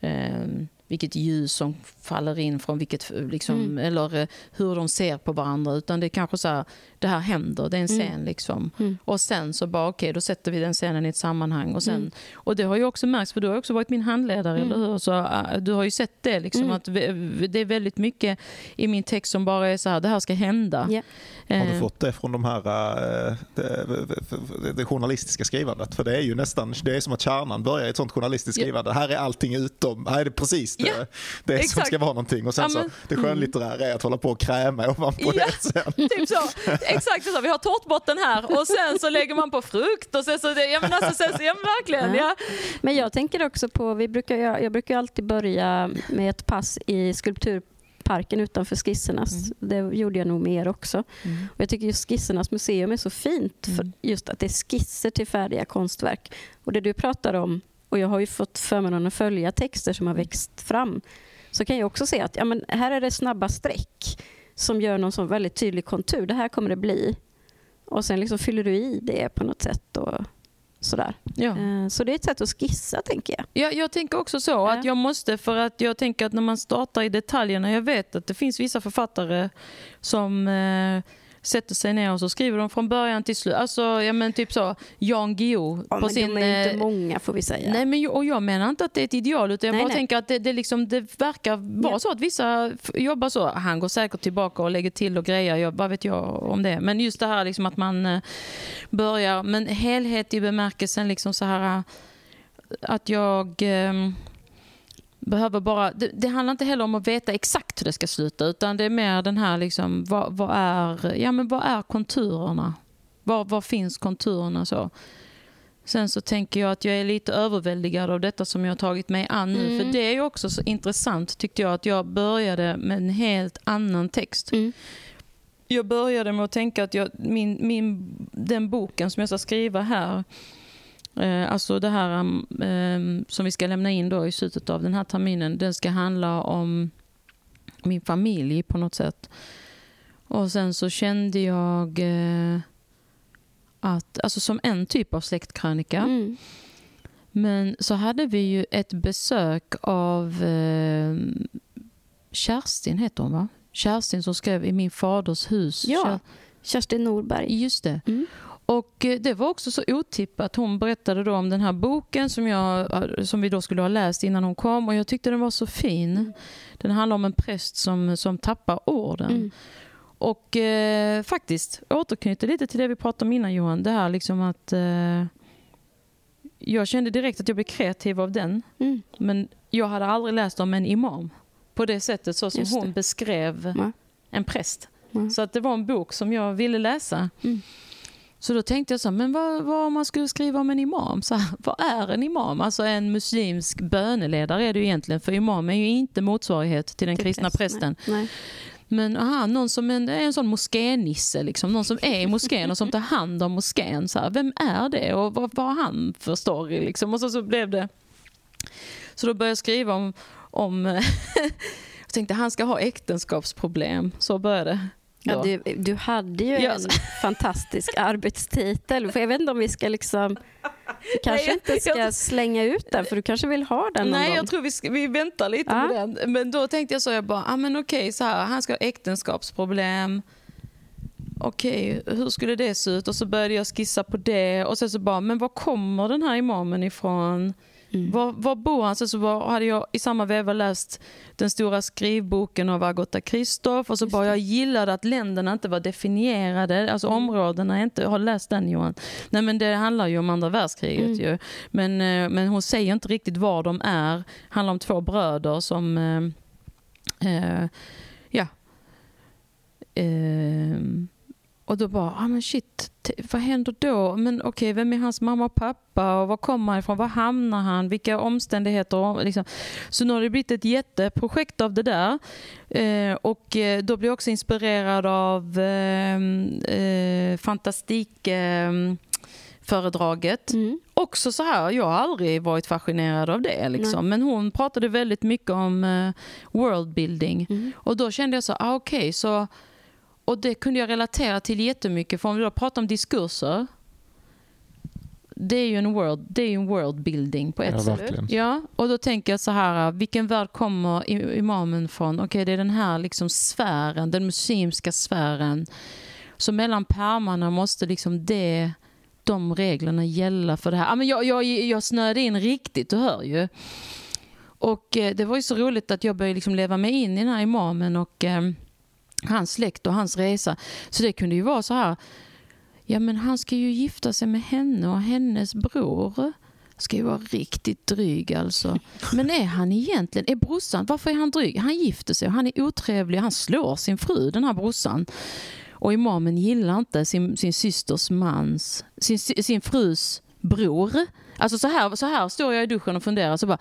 [0.00, 0.46] eh,
[0.92, 3.78] vilket ljus som faller in från vilket, liksom, Mm.
[3.78, 5.72] eller eh, hur de ser på varandra.
[5.72, 6.64] Utan det är kanske så här,
[6.98, 8.00] det här händer, det är en Mm.
[8.08, 8.70] scen liksom.
[8.78, 8.98] Mm.
[9.04, 11.74] Och sen så bara, okej, då sätter vi den scenen i ett sammanhang.
[11.74, 12.10] Och, sen, Mm.
[12.34, 14.72] och det har ju också märkts, för du har också varit min handledare, Mm.
[14.72, 14.98] eller hur?
[14.98, 16.76] Så, äh, du har ju sett det, liksom, Mm.
[16.76, 18.38] att det är väldigt mycket
[18.76, 20.86] i min text som bara är så här, det här ska hända.
[20.90, 21.02] Ja.
[21.48, 23.86] Har du Eh, fått det från de här, eh, det,
[24.76, 25.94] det, journalistiska skrivandet?
[25.94, 28.60] För det är ju nästan det är som att kärnan börjar i ett sånt journalistiskt
[28.60, 28.92] skrivande.
[28.92, 31.06] Här är allting utom, här är det precis Ja,
[31.44, 31.86] det som exakt.
[31.86, 32.46] ska vara någonting.
[32.46, 35.44] Och sen Ja, så men- det skönlitterära är att hålla på och kräma ovanpå Ja.
[35.46, 35.92] det sen.
[36.08, 36.70] Typ så.
[36.80, 37.40] Exakt så.
[37.40, 40.66] Vi har tårtbotten här och sen så lägger man på frukt och sen så, det,
[40.66, 42.14] ja men alltså, sen så, ja men verkligen.
[42.14, 42.36] Ja.
[42.80, 46.78] Men jag tänker också på, vi brukar, jag, jag brukar alltid börja med ett pass
[46.86, 49.30] i skulpturparken utanför Skissernas.
[49.58, 50.98] Det gjorde jag nog mer också.
[51.54, 53.92] Och jag tycker just Skissernas museum är så fint för Mm.
[54.02, 56.32] just att det är skisser till färdiga konstverk.
[56.64, 57.60] Och det du pratar om,
[57.92, 61.00] och jag har ju fått förmånen att följa texter som har växt fram,
[61.50, 64.22] så kan jag också se att ja, men här är det snabba streck
[64.54, 66.26] som gör någon sån väldigt tydlig kontur.
[66.26, 67.16] Det här kommer det bli.
[67.84, 69.96] Och sen liksom fyller du i det på något sätt.
[69.96, 70.14] Och,
[70.80, 71.14] Sådär.
[71.36, 71.50] Ja.
[71.58, 73.46] Eh, Så det är ett sätt att skissa, tänker jag.
[73.62, 74.72] Jag, jag tänker också så, Ja.
[74.72, 78.16] att jag måste, för att jag tänker att när man startar i detaljerna, jag vet
[78.16, 79.48] att det finns vissa författare
[80.00, 81.02] som eh,
[81.42, 83.54] sätter sig ner och så skriver de från början till slut.
[83.54, 86.34] Alltså, ja, men typ så, Jan Guillou Ja, på men sin...
[86.34, 87.72] de är inte eh, många, får vi säga.
[87.72, 89.88] Nej, men, och jag menar inte att det är ett ideal, utan jag Nej, bara
[89.88, 89.96] nej.
[89.96, 91.98] tänker att det, det, liksom, det verkar vara Ja.
[91.98, 93.46] så att vissa jobbar så.
[93.48, 96.80] Han går säkert tillbaka och lägger till och grejer, jag, vad vet jag om det.
[96.80, 98.20] Men just det här liksom att man eh,
[98.90, 101.82] börjar, men helhet i bemärkelsen liksom så här eh,
[102.80, 103.92] att jag eh,
[105.26, 108.44] behöver bara, det, det handlar inte heller om att veta exakt hur det ska sluta,
[108.44, 112.74] utan det är mer den här liksom, vad, vad är, ja men vad är konturerna?
[113.24, 114.90] Var, var finns konturerna så?
[115.84, 119.08] Sen så tänker jag att jag är lite överväldigad av detta som jag har tagit
[119.08, 119.66] mig an nu.
[119.66, 119.78] Mm.
[119.78, 123.58] För det är ju också så intressant tyckte jag att jag började med en helt
[123.64, 124.52] annan text.
[124.52, 124.72] Mm.
[125.68, 129.80] Jag började med att tänka att jag, min, min, den boken som jag ska skriva
[129.82, 130.24] här,
[131.48, 134.94] alltså det här um, eh, som vi ska lämna in då i slutet av den
[134.94, 136.90] här terminen, den ska handla om
[137.84, 139.30] min familj på något sätt.
[140.28, 142.60] Och sen så kände jag eh,
[143.80, 146.36] att, alltså som en typ av släktkrönika, Mm.
[147.30, 151.16] men så hade vi ju ett besök av eh,
[152.30, 153.48] Kerstin, heter hon va?
[153.72, 155.84] Kerstin som skrev I min faders hus.
[155.88, 156.04] Ja.
[156.04, 156.20] Ker-
[156.62, 157.62] Kerstin Norberg.
[157.62, 158.00] Just det.
[158.06, 158.26] Mm.
[158.66, 160.56] Och eh, det var också så otippat.
[160.56, 163.88] Hon berättade då om den här boken som, jag, eh, som vi då skulle ha
[163.88, 166.32] läst innan hon kom och jag tyckte den var så fin.
[166.78, 169.30] Den handlar om en präst som, som tappar orden.
[169.30, 169.50] Mm.
[170.18, 173.82] Och eh, faktiskt återknyter lite till det vi pratade om innan Johan.
[173.82, 175.24] Det här liksom att eh,
[176.58, 178.62] jag kände direkt att jag blev kreativ av den.
[178.78, 179.02] Mm.
[179.18, 181.30] Men jag hade aldrig läst om en imam
[181.74, 183.92] på det sättet så som hon beskrev Nej.
[184.30, 184.88] en präst.
[185.34, 187.30] Så att det var en bok som jag ville läsa.
[188.42, 191.22] Så då tänkte jag så men vad, vad om man skulle skriva om en imam?
[191.22, 192.60] Så här, vad är en imam?
[192.60, 195.20] Alltså en muslimsk böneledare är det ju egentligen.
[195.20, 197.96] För imam är ju inte motsvarighet till den Till kristna präst, prästen.
[198.06, 198.28] Nej.
[198.88, 201.72] Men aha, någon som en, är en sån moskénisse, liksom.
[201.72, 204.08] någon som är i moskén och som tar hand om moskén.
[204.08, 206.80] Så här, vem är det och vad, vad har han för story?
[206.80, 207.14] Liksom?
[207.14, 207.88] Och så, så blev det...
[209.14, 210.12] Så då började jag skriva om...
[210.34, 210.84] om
[212.00, 214.12] jag tänkte han ska ha äktenskapsproblem.
[214.18, 214.88] Så började det.
[215.24, 216.72] Ja, du, du hade ju Ja.
[216.72, 216.80] en
[217.22, 219.12] fantastisk arbetstitel.
[219.12, 220.36] För jag vet inte om vi ska liksom...
[221.12, 224.06] Du kanske Nej, inte ska jag- slänga ut den, för du kanske vill ha den
[224.06, 224.36] någon Nej, gång.
[224.36, 225.86] jag tror vi, ska, vi väntar lite Ja.
[225.86, 226.32] med den.
[226.32, 228.78] Men då tänkte jag så, jag bara, ah, men okej, så här, han ska ha
[228.78, 230.22] äktenskapsproblem.
[231.40, 233.08] Okej, hur skulle det se ut?
[233.08, 234.64] Och så började jag skissa på det.
[234.64, 237.54] Och sen så bara, men var kommer den här imamen ifrån?
[237.94, 238.10] Mm.
[238.10, 238.96] Var, var bor han?
[238.96, 241.00] Sen så var, hade jag i samma veva läst
[241.36, 243.90] den stora skrivboken av Agota Kristoff.
[243.90, 246.92] Och så bara, jag gillade att länderna inte var definierade.
[246.92, 247.16] Alltså Mm.
[247.16, 248.94] områdena inte, har läst den Johan?
[249.30, 251.18] Nej men det handlar ju om andra världskriget Mm.
[251.20, 251.38] ju.
[251.70, 254.16] Men, eh, men hon säger inte riktigt var de är.
[254.16, 255.98] Det handlar om två bröder som...
[255.98, 257.68] Eh, eh,
[258.30, 258.46] ja.
[259.94, 260.76] Eh,
[261.64, 262.90] och då bara, ah, men shit,
[263.32, 264.16] vad händer då?
[264.16, 266.20] Men okej, vem är hans mamma och pappa?
[266.20, 266.96] Och var kommer han ifrån?
[266.96, 267.88] Var hamnar han?
[267.88, 269.24] Vilka omständigheter?
[269.24, 269.44] Liksom.
[269.90, 272.18] Så nu har det blivit ett jätteprojekt av det där.
[272.70, 276.16] Eh, och eh, då blir jag också inspirerad av eh,
[276.76, 278.26] eh, fantastik...
[278.26, 278.72] Eh,
[279.64, 280.52] föredraget.
[280.52, 280.80] Mm.
[280.94, 283.68] Också så här, jag har aldrig varit fascinerad av det.
[283.68, 284.08] Liksom.
[284.08, 286.10] Men hon pratade väldigt mycket om eh,
[286.52, 287.46] worldbuilding.
[287.50, 287.72] Mm.
[287.76, 289.46] Och då kände jag så, ah, okej, så...
[290.32, 292.20] Och det kunde jag relatera till jättemycket.
[292.20, 293.66] För om vi då pratar om diskurser.
[295.36, 298.14] Det är ju en world, det är en worldbuilding på ett Ja, sätt.
[298.28, 302.20] Ja, och då tänker jag så här, vilken värld kommer imamen från?
[302.20, 305.66] Okej, det är den här liksom sfären, den muslimska sfären.
[306.36, 308.72] Så mellan pärmarna måste liksom det,
[309.24, 310.96] de reglerna gälla för det här.
[310.96, 313.48] Men jag, jag, jag snöade in riktigt, du hör ju.
[314.44, 317.24] Och eh, det var ju så roligt att jag började liksom leva mig in i
[317.24, 318.42] den här imamen och eh,
[319.24, 320.56] hans släkt och hans resa.
[320.90, 321.96] Så det kunde ju vara så här,
[322.84, 326.32] ja men han ska ju gifta sig med henne och hennes bror
[326.76, 328.78] ska ju vara riktigt dryg alltså.
[329.12, 331.58] Men är han egentligen, är brorsan, varför är han dryg?
[331.58, 335.06] Han gifter sig och han är otrevlig, han slår sin fru den här brorsan.
[335.70, 340.92] Och imamen gillar inte sin, sin systers mans, sin, sin frus bror.
[341.38, 343.58] Alltså så här, så här står jag i duschen och funderar så bara,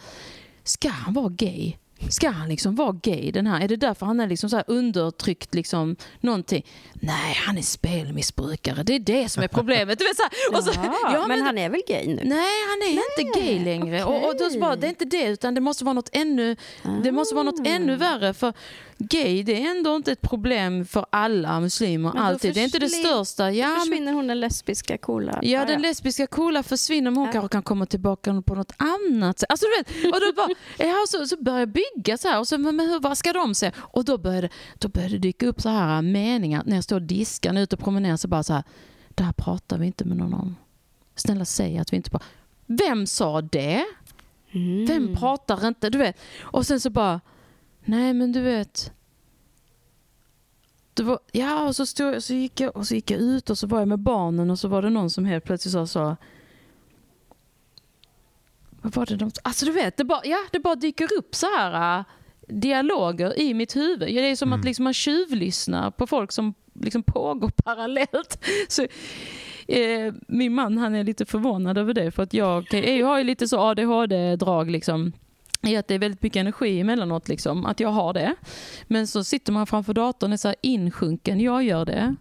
[0.63, 1.75] ska han vara gay?
[2.09, 3.61] Ska han liksom vara gay den här?
[3.61, 6.65] Är det därför han är liksom så undertryckt liksom någonting?
[6.93, 8.83] Nej, han är spelmissbrukare.
[8.83, 9.99] Det är det som är problemet.
[9.99, 10.57] Du vet, så här.
[10.57, 12.21] Och så, Jaha, ja, men, han är väl gay nu?
[12.25, 14.03] Nej, han är inte gay längre.
[14.03, 16.55] Och, och då så bara, det är inte det, utan det måste vara något ännu,
[17.03, 17.69] det måste vara något Ah.
[17.69, 18.33] ännu värre.
[18.33, 18.53] För
[19.07, 22.53] gay det är ändå inte ett problem för alla muslimer Men alltid.
[22.53, 23.51] Det är inte det största.
[23.51, 25.39] Ja, Då försvinner hon den lesbiska coola.
[25.41, 27.31] ja, den lesbiska coola försvinner men hon Ja.
[27.31, 29.49] kanske kan komma tillbaka på något annat sätt.
[29.51, 30.49] Alltså, du vet, och då bara,
[30.87, 33.55] ja, så, så börjar jag bygga så här och så, men, hur, vad ska de
[33.55, 33.71] säga?
[33.77, 34.49] Och då började,
[34.79, 37.79] då började det dyka upp så här meningar när jag står och diskar, ute och
[37.81, 38.63] promenerar så bara så här,
[39.09, 40.55] det här pratar vi inte med någon om.
[41.15, 42.23] Snälla säg att vi inte bara,
[42.65, 43.85] vem sa det?
[44.51, 44.85] Mm.
[44.85, 45.89] Vem pratar inte?
[45.89, 46.17] Du vet.
[46.41, 47.21] Och sen så bara,
[47.85, 48.91] nej men du vet.
[50.93, 53.57] Det var, ja, och så, stod, så, gick jag, och så gick jag ut och
[53.57, 56.17] så var jag med barnen och så var det någon som helt plötsligt sa så.
[58.81, 61.45] Vad var det de Alltså du vet, det bara, ja, det bara dyker upp så
[61.57, 62.05] här äh,
[62.47, 64.09] dialoger i mitt huvud.
[64.09, 64.59] Ja, Det är som Mm.
[64.59, 68.45] att liksom man tjuvlyssnar på folk som liksom pågår parallellt.
[68.67, 68.87] Så,
[69.67, 73.23] eh, min man han är lite förvånad över det för att jag, jag har ju
[73.23, 75.11] lite så ADHD-drag liksom
[75.61, 78.35] i att det är väldigt mycket energi emellanåt, liksom, att jag har det.
[78.83, 82.15] Men så sitter man framför datorn och är så insjunken, jag gör det.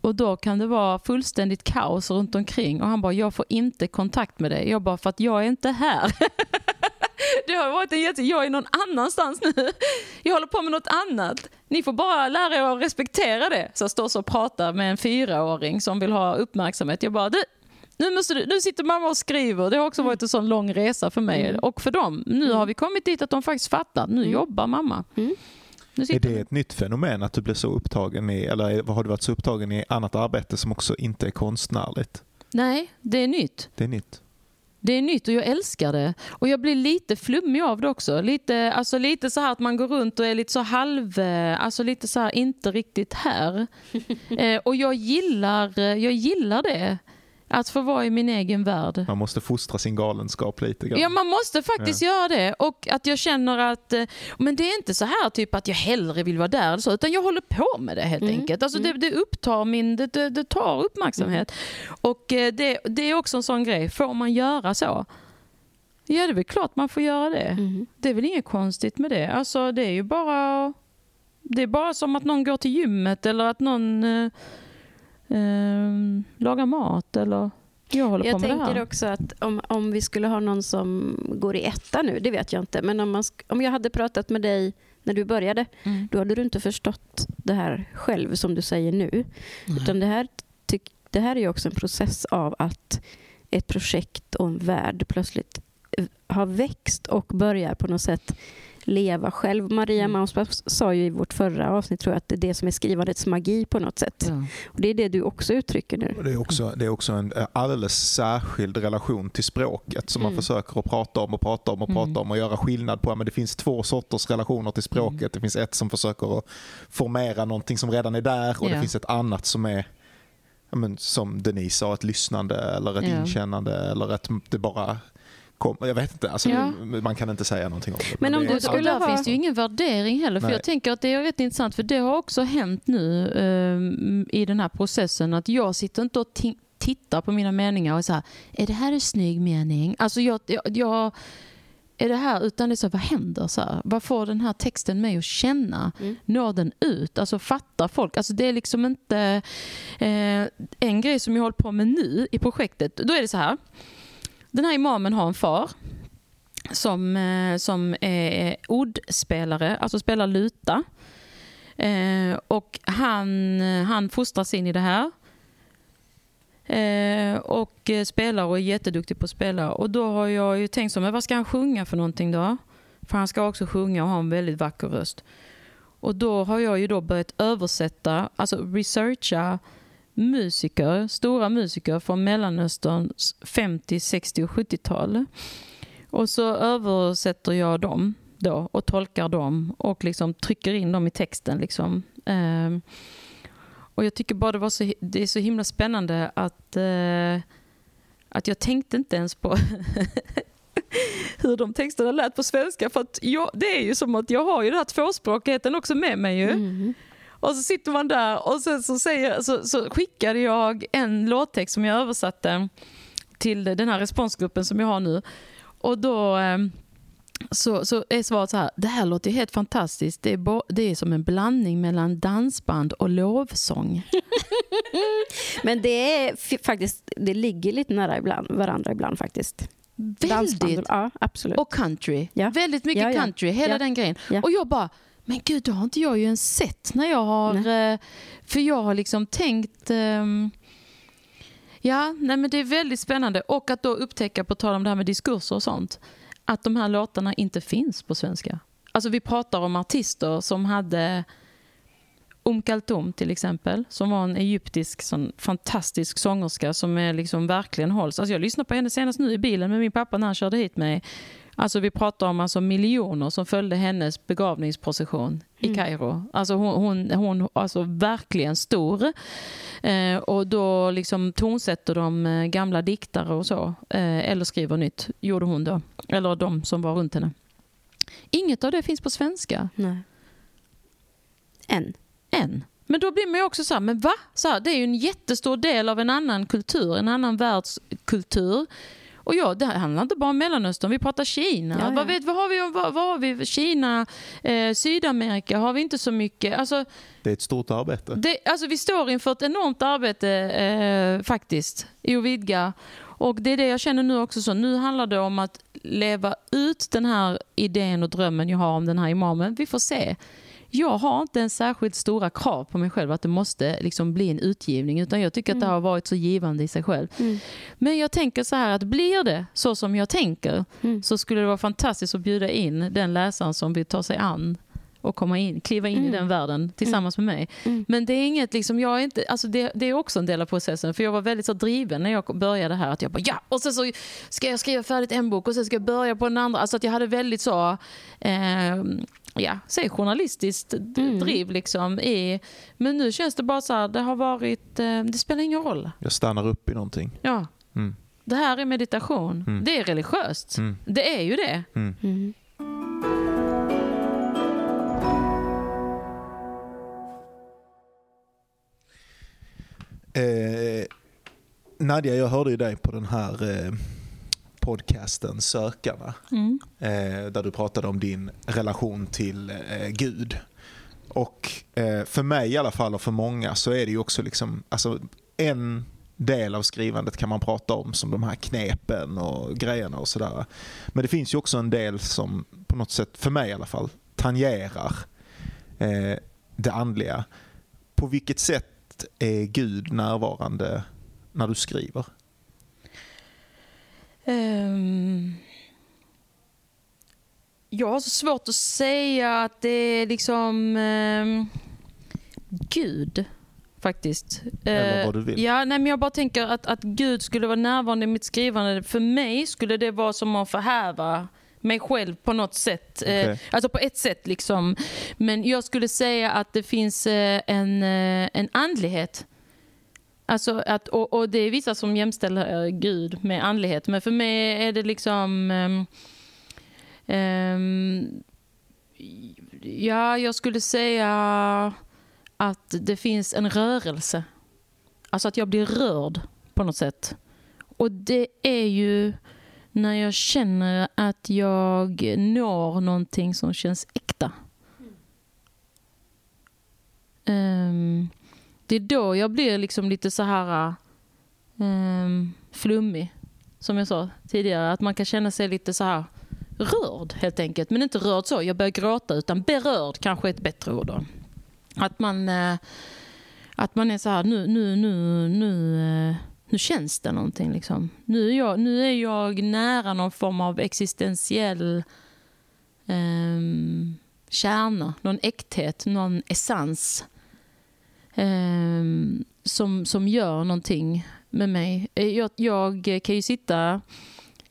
[0.00, 3.86] Och då kan det vara fullständigt kaos runt omkring och han bara, jag får inte
[3.86, 4.70] kontakt med dig.
[4.70, 6.12] Jag bara, för att jag är inte här.
[7.46, 8.22] Det har varit en jätte...
[8.22, 9.68] Jag är någon annanstans nu.
[10.22, 11.48] Jag håller på med något annat.
[11.68, 13.70] Ni får bara lära er att respektera det.
[13.74, 17.02] Så jag står så och pratar med en fyraåring som vill ha uppmärksamhet.
[17.02, 17.42] Jag bara, du,
[17.96, 19.70] nu, måste du, nu sitter mamma och skriver.
[19.70, 21.58] Det har också varit en sån lång resa för mig Mm.
[21.58, 22.22] och för dem.
[22.26, 24.06] Nu har vi kommit dit att de faktiskt fattar.
[24.06, 24.30] Nu Mm.
[24.32, 25.04] jobbar mamma.
[25.16, 25.34] Mm.
[25.94, 29.08] Nu Är det ett nytt fenomen att du blir så upptagen i, eller har du
[29.08, 32.22] varit så upptagen i annat arbete som också inte är konstnärligt?
[32.52, 33.68] Nej, det är nytt.
[33.74, 34.20] Det är nytt.
[34.80, 36.14] Det är nytt och jag älskar det.
[36.30, 38.20] Och jag blir lite flummig av det också.
[38.20, 41.18] Lite, alltså lite så här att man går runt och är lite så halv...
[41.18, 43.66] eh, Alltså lite så här inte riktigt här.
[44.38, 46.98] eh, och jag gillar, eh, jag gillar det.
[47.48, 49.04] Att få vara i min egen värld.
[49.08, 51.00] Man måste fostra sin galenskap lite grann.
[51.00, 52.52] Ja, man måste faktiskt göra det.
[52.58, 54.04] Och att jag känner att, eh,
[54.38, 57.12] men det är inte så här typ att jag hellre vill vara där, så, utan
[57.12, 58.40] jag håller på med det helt Mm.
[58.40, 58.62] enkelt.
[58.62, 61.52] Alltså det, det upptar min, det, det, det tar uppmärksamhet.
[62.00, 64.84] Och eh, det, det är också en sån grej, får man göra så?
[66.06, 67.36] Ja, det är väl klart man får göra det.
[67.48, 67.86] Mm.
[67.96, 69.26] Det är väl inget konstigt med det.
[69.32, 70.72] Alltså det är ju bara,
[71.42, 74.04] det är bara som att någon går till gymmet eller att någon
[75.28, 77.50] eh, lagar mat eller
[77.90, 78.82] jag håller på Jag med det tänker här.
[78.82, 82.52] också att om, om vi skulle ha någon som går i etta nu, det vet
[82.52, 84.72] jag inte, men om, man, om jag hade pratat med dig
[85.02, 86.08] när du började, Mm.
[86.12, 89.24] då hade du inte förstått det här själv som du säger nu.
[89.80, 90.28] Utan det här,
[90.66, 93.00] tyck, det här är ju också en process av att
[93.50, 95.60] ett projekt och en värld plötsligt
[95.98, 98.36] eh, har växt och börjar på något sätt
[98.86, 99.72] leva själv.
[99.72, 100.12] Maria Mm.
[100.12, 102.72] Mauspass sa ju i vårt förra avsnitt tror jag, att det är det som är
[102.72, 104.26] skrivandets magi på något sätt.
[104.28, 104.44] Ja.
[104.66, 106.14] Och det är det du också uttrycker nu.
[106.24, 110.32] Det är också, det är också en eh, alldeles särskild relation till språket som man
[110.32, 110.42] Mm.
[110.42, 112.04] försöker att prata om och prata om och Mm.
[112.06, 113.14] prata om och göra skillnad på.
[113.16, 115.20] Men det finns två sorters relationer till språket.
[115.20, 115.30] Mm.
[115.32, 116.44] Det finns ett som försöker att
[116.90, 118.80] formera någonting som redan är där och det Ja.
[118.80, 119.86] finns ett annat som är
[120.70, 123.20] men, som Denise sa, ett lyssnande eller ett Ja.
[123.20, 124.98] inkännande eller ett det bara
[125.64, 126.70] kom, Jag vet inte, alltså, Ja.
[127.02, 128.20] man kan inte säga någonting om det.
[128.20, 130.40] Men om det Och skulle där ha- finns det ju ingen värdering heller.
[130.40, 130.54] För Nej.
[130.56, 134.44] jag tänker att det är rätt intressant för det har också hänt nu ehm, i
[134.46, 138.12] den här processen att jag sitter inte och ti- tittar på mina meningar och så
[138.12, 139.96] här, är det här en snygg mening?
[139.98, 141.10] Alltså jag, jag, jag
[141.98, 143.46] är det här, utan det är så vad händer?
[143.46, 145.92] Så här, vad får den här texten mig att känna?
[146.00, 146.16] Mm.
[146.24, 147.18] Når den ut?
[147.18, 148.16] Alltså fattar folk?
[148.16, 149.42] Alltså det är liksom inte
[149.98, 150.44] eh,
[150.80, 152.96] en grej som jag håller på med nu i projektet.
[152.96, 153.56] Då är det så här.
[154.54, 155.70] Den här imamen har en far
[156.70, 160.82] som, eh, som är ordspelare, alltså spelar luta.
[161.76, 165.10] Eh, och han, han fostras in i det här.
[166.64, 169.72] Eh, och spelar och är jätteduktig på att spela.
[169.72, 172.56] Och då har jag ju tänkt så, men vad ska han sjunga för någonting då?
[173.02, 175.24] För han ska också sjunga och ha en väldigt vacker röst.
[176.00, 179.58] Och då har jag ju då börjat översätta, alltså researcha
[180.14, 185.24] musiker, stora musiker från Mellanösterns 50, 60 och 70-tal.
[186.10, 191.10] Och så översätter jag dem då och tolkar dem och liksom trycker in dem i
[191.10, 191.58] texten.
[191.58, 192.02] Liksom.
[192.24, 192.82] Ehm,
[193.94, 197.40] och jag tycker bara det, var så, det är så himla spännande att, eh,
[198.28, 199.56] att jag tänkte inte ens på
[201.38, 202.90] hur de texterna lät på svenska.
[202.90, 205.94] För att jag, det är ju som att jag har ju den här tvåspråkigheten också
[205.94, 206.50] med mig ju.
[206.50, 206.94] Mm.
[207.44, 211.74] Och så sitter man där och sen så, säger, så, så skickade jag en låttext
[211.74, 212.68] som jag översatte
[213.38, 215.22] till den här responsgruppen som jag har nu.
[215.80, 216.58] Och då eh,
[217.50, 220.22] så, så är svaret så här, det här låter ju helt fantastiskt.
[220.22, 224.02] Det är, bo, det är som en blandning mellan dansband och lovsång.
[225.62, 229.68] Men det är faktiskt, det ligger lite nära ibland, varandra ibland faktiskt.
[229.96, 230.86] Dansband, Väldigt.
[230.88, 231.58] Ja, absolut.
[231.58, 232.28] Och country.
[232.32, 232.50] Ja.
[232.50, 234.16] Väldigt mycket Ja, country, hela den grejen.
[234.42, 234.90] Och jag bara,
[235.24, 237.54] Men gud, det har inte jag ju ens sett när jag har...
[237.54, 237.98] Eh,
[238.46, 239.90] för jag har liksom tänkt...
[239.90, 240.50] ehm,
[241.80, 243.40] ja, nej men det är väldigt spännande.
[243.40, 246.00] Och att då upptäcka, på tal om det här med diskurser och sånt,
[246.44, 248.58] att de här låtarna inte finns på svenska.
[248.92, 251.24] Alltså vi pratar om artister som hade
[252.44, 257.90] Um Kaltoum till exempel, som var en egyptisk sån fantastisk sångerska som är liksom verkligen
[257.90, 258.18] hålls.
[258.18, 260.56] Alltså jag lyssnade på henne senast nu i bilen med min pappa när han körde
[260.56, 261.02] hit mig.
[261.56, 266.26] Alltså vi pratar om alltså miljoner som följde hennes begravningsprocession i Kairo.
[266.32, 269.12] Alltså hon, hon, hon alltså verkligen stor.
[269.82, 273.74] Eh, och då liksom tonsätter de eh, gamla diktare och så.
[273.88, 275.80] Eh, eller skriver nytt, gjorde hon då.
[276.08, 277.30] Eller de som var runt henne.
[278.30, 279.96] Inget av det finns på svenska Nej.
[281.68, 281.94] Än.
[282.30, 282.64] än.
[282.86, 284.12] Men då blir man ju också så här, men va?
[284.34, 288.66] Så här, det är ju en jättestor del av en annan kultur, en annan världskultur.
[289.24, 291.74] Och ja, det handlar inte bara om Mellanöstern, vi pratar Kina.
[291.78, 291.90] Ja, ja.
[291.90, 293.46] Vad, vet, vad, har vi, om- vad, vad har vi?
[293.46, 294.06] Kina,
[294.42, 296.58] eh, Sydamerika har vi inte så mycket.
[296.58, 296.84] Alltså,
[297.22, 298.14] Det är ett stort arbete.
[298.14, 302.72] det, alltså vi står inför ett enormt arbete eh, faktiskt i att vidga.
[303.16, 304.42] Och det är det jag känner nu också.
[304.42, 308.70] Så nu handlar det om att leva ut den här idén och drömmen jag har
[308.72, 309.54] om den här imamen.
[309.54, 310.16] Vi får se.
[310.76, 314.30] Jag har inte en särskilt stora krav på mig själv att det måste liksom bli
[314.30, 317.08] en utgivning utan jag tycker att det har varit så givande i sig själv.
[317.18, 317.38] Mm.
[317.78, 321.02] Men jag tänker så här att blir det så som jag tänker Mm.
[321.02, 324.56] så skulle det vara fantastiskt att bjuda in den läsaren som vill ta sig an
[325.04, 326.12] och komma in, kliva in i Mm.
[326.12, 327.48] den världen tillsammans med mig.
[327.64, 327.84] Mm.
[327.88, 330.40] Men det är inget, liksom, jag är inte, alltså det, det är också en del
[330.42, 330.94] av processen.
[330.94, 332.90] För jag var väldigt så driven när jag började här.
[332.90, 333.90] Att jag bara ja, och sen så
[334.28, 336.60] ska jag skriva färdigt en bok och sen ska jag börja på den andra.
[336.60, 337.76] Alltså att jag hade väldigt så,
[338.20, 338.76] eh,
[339.34, 341.18] ja, säg journalistiskt Mm.
[341.18, 342.00] driv liksom.
[342.00, 342.40] I,
[342.76, 345.90] men nu känns det bara så här, det har varit, eh, det spelar ingen roll.
[345.98, 347.10] Jag stannar upp i någonting.
[347.22, 347.46] Ja.
[347.76, 347.96] Mm.
[348.24, 349.44] Det här är meditation.
[349.46, 349.64] Mm.
[349.64, 350.58] Det är religiöst.
[350.58, 350.76] Mm.
[350.84, 351.62] Det är ju det.
[360.14, 360.86] Eh,
[361.78, 363.72] Nadja, jag hörde ju dig på den här eh,
[364.60, 366.14] podcasten Sökarna.
[366.30, 366.60] Mm.
[366.78, 370.38] eh, där du pratade om din relation till eh, Gud.
[371.08, 374.22] Och eh, för mig i alla fall och för många så är det ju också
[374.22, 374.98] liksom, alltså
[375.36, 375.84] en
[376.16, 380.44] del av skrivandet kan man prata om som de här knepen och grejerna och sådär.
[380.88, 383.66] Men det finns ju också en del som på något sätt, för mig i alla
[383.66, 384.94] fall, tangerar
[385.78, 386.18] eh,
[386.56, 387.24] det andliga.
[387.94, 388.73] På vilket sätt
[389.18, 390.84] är Gud närvarande
[391.32, 392.06] när du skriver?
[394.24, 395.34] Ehm,
[397.70, 401.46] jag har så svårt att säga att det är liksom ehm,
[402.48, 403.24] Gud
[403.80, 404.42] faktiskt.
[404.64, 405.42] Eller Eh, vad du vill.
[405.42, 408.82] Ja, nej, men jag bara tänker att, att Gud skulle vara närvarande i mitt skrivande.
[408.82, 411.28] För mig skulle det vara som att förhäva
[411.64, 413.02] mig själv på något sätt.
[413.02, 413.40] Eh, Okej.
[413.50, 414.76] alltså på ett sätt liksom.
[415.16, 419.26] Men jag skulle säga att det finns eh, en, eh, en andlighet
[420.26, 423.88] Alltså att, och, och det är vissa som jämställer Gud med andlighet.
[423.88, 425.50] Men för mig är det liksom...
[425.50, 425.86] ehm,
[427.06, 428.22] ehm,
[429.62, 431.12] ja, jag skulle säga
[432.36, 434.24] att det finns en rörelse.
[435.10, 436.20] Alltså att jag blir rörd
[436.54, 437.16] på något sätt.
[437.76, 439.12] Och det är ju
[439.74, 444.32] när jag känner att jag når någonting som känns äkta.
[447.26, 448.08] Um,
[448.66, 450.74] det är då jag blir liksom lite så här
[451.56, 453.12] um, flummig.
[453.58, 456.04] Som jag sa tidigare, att man kan känna sig lite så här
[456.58, 457.70] rörd helt enkelt.
[457.70, 460.86] Men inte rörd så, jag börjar gråta, utan berörd kanske är ett bättre ord.
[460.86, 461.04] Då.
[461.76, 462.56] Att man, uh,
[463.56, 465.52] att man är så här, nu, nu, nu, nu,
[466.10, 466.16] uh,
[466.48, 467.52] nu känns det någonting.
[467.52, 467.90] Liksom.
[468.04, 471.84] Nu, är jag, nu är jag nära någon form av existentiell
[472.86, 473.96] um,
[474.28, 477.04] kärna, någon äkthet, någon essens
[478.14, 481.88] ehm, som, som gör någonting med mig.
[481.94, 483.80] Eh, jag, jag kan ju sitta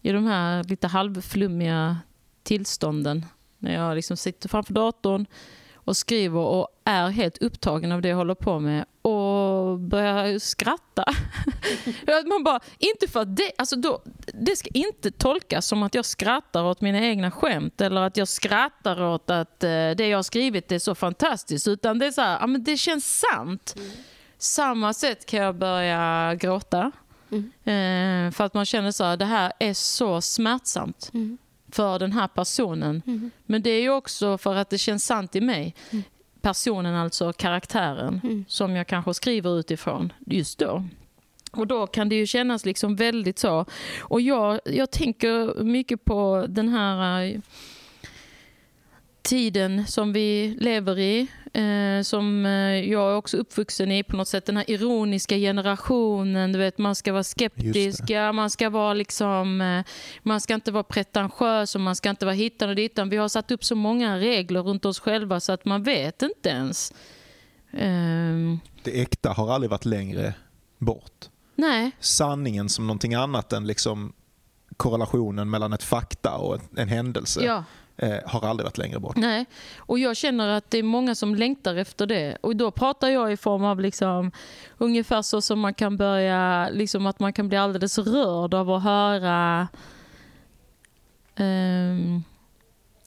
[0.02, 1.98] i de här lite halvflummiga
[2.44, 3.26] tillstånden
[3.58, 5.26] när jag liksom sitter framför datorn
[5.74, 8.86] och skriver och är helt upptagen av det jag håller på med
[9.94, 11.04] börjar skratta.
[12.08, 14.02] Att Man bara, inte för att det, alltså då,
[14.34, 18.28] det ska inte tolkas som att jag skrattar åt mina egna skämt eller att jag
[18.28, 22.22] skrattar åt att eh, det jag har skrivit är så fantastiskt utan det är så
[22.22, 23.76] här, ja, men det känns sant.
[24.38, 26.92] Samma sätt kan jag börja gråta.
[27.64, 31.38] Eh, för att man känner så här, det här är så smärtsamt Mm.
[31.72, 33.02] för den här personen.
[33.08, 33.32] Mm.
[33.46, 35.76] Men det är ju också för att det känns sant i mig.
[36.44, 38.46] Personen, alltså karaktären, Mm.
[38.48, 40.84] som jag kanske skriver utifrån just då.
[41.52, 43.66] Och då kan det ju kännas liksom väldigt så.
[44.02, 47.42] Och jag, jag tänker mycket på den här...
[49.24, 51.28] eh, tiden som vi lever i.
[51.54, 52.52] Eh, som eh,
[52.92, 54.46] jag är också uppvuxen i på något sätt.
[54.46, 56.52] Den här ironiska generationen.
[56.52, 58.04] Du vet, man ska vara skeptisk,
[58.34, 59.62] man ska vara liksom...
[59.62, 59.84] Eh,
[60.24, 63.10] man ska inte vara pretentiös och man ska inte vara hittan och dittan.
[63.10, 66.50] Vi har satt upp så många regler runt oss själva så att man vet inte
[66.50, 66.94] ens.
[67.74, 70.34] Ehm, Det äkta har aldrig varit längre
[70.78, 71.30] bort.
[71.56, 74.14] nej, Sanningen som någonting annat än liksom
[74.78, 77.64] korrelationen mellan ett fakta och en, en händelse ja.
[77.98, 79.16] Eh, har aldrig varit längre bort.
[79.16, 79.46] Nej,
[79.78, 82.38] och jag känner att det är många som längtar efter det.
[82.42, 84.32] Och då pratar jag i form av liksom,
[84.78, 88.84] ungefär så som man kan börja, liksom att man kan bli alldeles rörd av att
[88.84, 89.68] höra
[91.36, 92.24] ehm,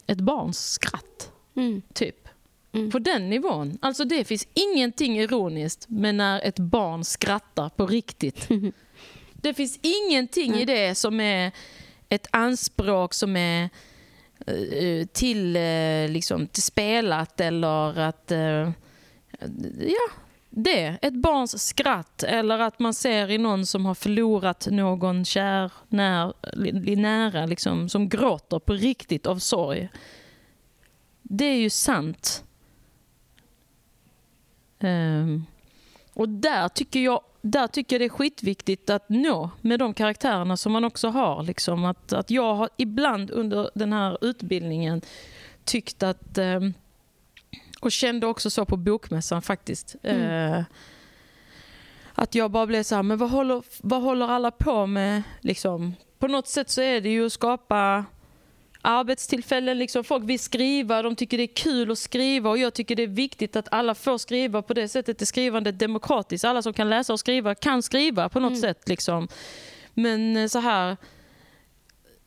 [0.07, 1.82] ett barns skratt, Mm.
[1.95, 2.28] typ.
[2.72, 2.91] Mm.
[2.91, 3.78] På den nivån.
[3.82, 8.49] Alltså det finns ingenting ironiskt med när ett barn skrattar på riktigt.
[9.32, 11.53] Det finns ingenting i det som är
[12.09, 13.68] ett anspråk som är eh,
[14.47, 18.32] Eh, eh, till, eh, liksom, till spelat eller att...
[19.78, 20.09] Ja,
[20.51, 20.99] det.
[21.03, 26.32] Ett barns skratt eller att man ser i någon som har förlorat någon kär, när,
[26.97, 29.89] nära, liksom, som gråter på riktigt av sorg.
[31.22, 32.45] Det är ju sant.
[34.80, 35.47] Um,
[36.12, 37.20] och där tycker, jag,
[37.51, 41.42] där tycker jag det är skitviktigt att nå med de karaktärerna som man också har.
[41.42, 41.84] Liksom.
[41.84, 45.01] Att, att jag har ibland under den här utbildningen
[45.64, 46.74] tyckt att, ehm,
[47.80, 50.62] och kände också så på bokmässan faktiskt, eh,
[52.14, 55.22] att jag bara blev så här, men vad håller, vad håller alla på med?
[55.40, 58.05] Liksom, på något sätt så är det ju att skapa
[58.87, 59.78] arbetstillfällen.
[59.78, 63.03] Liksom folk vill skriva, de tycker det är kul att skriva och jag tycker det
[63.03, 65.22] är viktigt att alla får skriva på det sättet.
[65.22, 66.45] är skrivandet demokratiskt.
[66.45, 68.89] Alla som kan läsa och skriva kan skriva på något sätt.
[68.89, 69.28] Liksom.
[69.95, 70.97] Men eh, så här...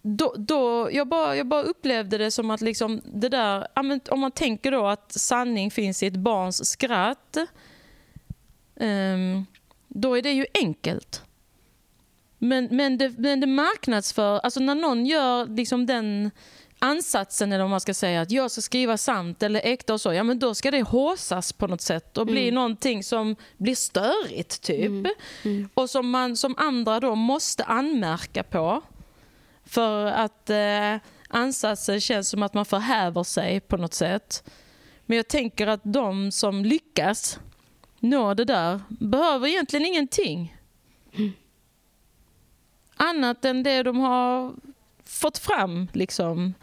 [0.02, 3.68] Då, då, jag, bara, jag bara upplevde det som att liksom det där,
[4.10, 7.38] om man tänker då att sanning finns i ett barns skratt,
[8.80, 9.46] ehm,
[9.88, 11.24] då är det ju enkelt.
[12.40, 16.32] Men, men, det, men det marknadsför, alltså när någon gör liksom den
[16.80, 20.14] ansatsen eller om man ska säga att jag ska skriva sant eller äkta och så,
[20.14, 24.62] ja men då ska det håsas på något sätt och bli någonting som blir störigt
[24.62, 24.92] typ.
[25.74, 28.82] Och som, man, som andra då måste anmärka på.
[29.66, 30.96] För att eh,
[31.30, 34.44] ansatsen känns som att man förhäver sig på något sätt.
[35.06, 37.40] Men jag tänker att de som lyckas
[38.00, 40.56] nå det där behöver egentligen ingenting.
[43.04, 44.54] Annat än det de har
[45.06, 45.88] fått fram.
[45.94, 46.54] Liksom.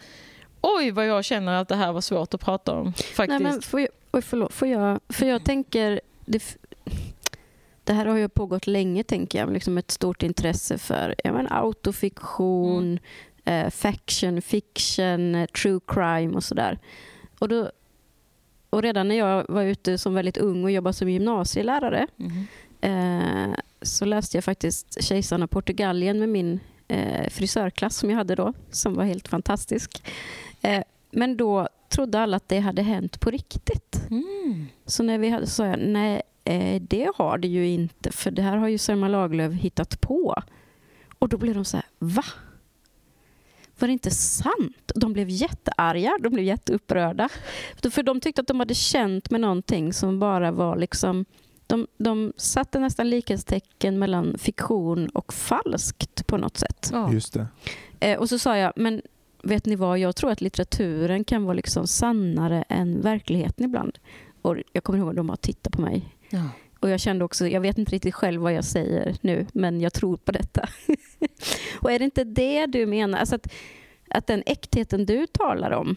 [0.60, 2.92] Oj vad jag känner att det här var svårt att prata om.
[2.92, 3.28] Faktiskt.
[3.28, 6.00] Nej, men får jag, oj, förlåt, får jag, för jag tänker...
[6.26, 6.58] Det,
[7.84, 9.52] det här har ju pågått länge, tänker jag.
[9.52, 12.98] Liksom ett stort intresse för jag menar, autofiktion,
[13.44, 16.78] eh, faction, fiction, eh, true crime och sådär.
[17.38, 17.70] Och, då,
[18.70, 22.46] och redan när jag var ute som väldigt ung och jobbade som gymnasielärare Mhm.
[22.80, 28.34] eh, så läste jag faktiskt Kejsarna av Portugalien med min eh, frisörklass som jag hade
[28.34, 30.02] då, som var helt fantastisk.
[30.62, 34.00] Eh, men då trodde alla att det hade hänt på riktigt.
[34.10, 34.66] Mm.
[34.86, 38.42] Så när vi hade sa jag, nej eh, det har det ju inte för det
[38.42, 40.42] här har ju Selma Lagerlöf hittat på.
[41.18, 42.24] Och då blev de så här, va?
[43.78, 44.92] Var det inte sant?
[44.94, 47.28] De blev jättearga, de blev jätteupprörda.
[47.90, 51.24] För de tyckte att de hade känt med någonting som bara var liksom
[51.66, 56.90] de, de satte nästan likhetstecken mellan fiktion och falskt på något sätt.
[56.92, 57.12] Ja.
[57.12, 57.46] Just det.
[58.00, 59.02] Eh, och så sa jag, men
[59.42, 63.98] vet ni vad, jag tror att litteraturen kan vara liksom sannare än verkligheten ibland.
[64.42, 66.16] Och jag kommer ihåg att de har tittat på mig.
[66.30, 66.48] Ja.
[66.80, 69.92] Och jag kände också, jag vet inte riktigt själv vad jag säger nu, men jag
[69.92, 70.68] tror på detta.
[71.80, 73.18] och är det inte det du menar?
[73.18, 73.52] Alltså att,
[74.10, 75.96] att den äktheten du talar om,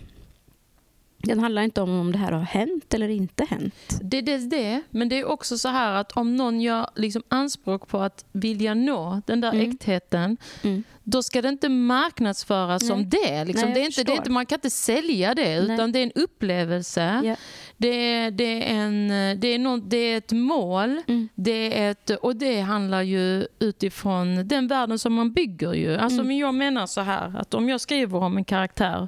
[1.21, 3.99] den handlar inte om om det här har hänt eller inte hänt.
[4.01, 7.23] Det är dels det, men det är också så här att om någon gör liksom
[7.27, 9.69] anspråk på att vilja nå den där Mm.
[9.71, 10.83] äktheten, Mm.
[11.03, 12.89] då ska det inte marknadsföras Nej.
[12.89, 13.45] som det.
[13.45, 13.65] Liksom.
[13.69, 15.73] Nej, det, är inte, det är inte, man kan inte sälja det, Nej.
[15.73, 17.21] utan det är en upplevelse.
[17.23, 17.35] Ja.
[17.77, 19.07] Det, är, det, är en,
[19.39, 21.29] det, är nå- det är ett mål, Mm.
[21.35, 25.73] det är ett, och det handlar ju utifrån den världen som man bygger.
[25.73, 25.95] ju.
[25.97, 26.27] Alltså, Mm.
[26.27, 29.07] men jag menar så här, att om jag skriver om en karaktär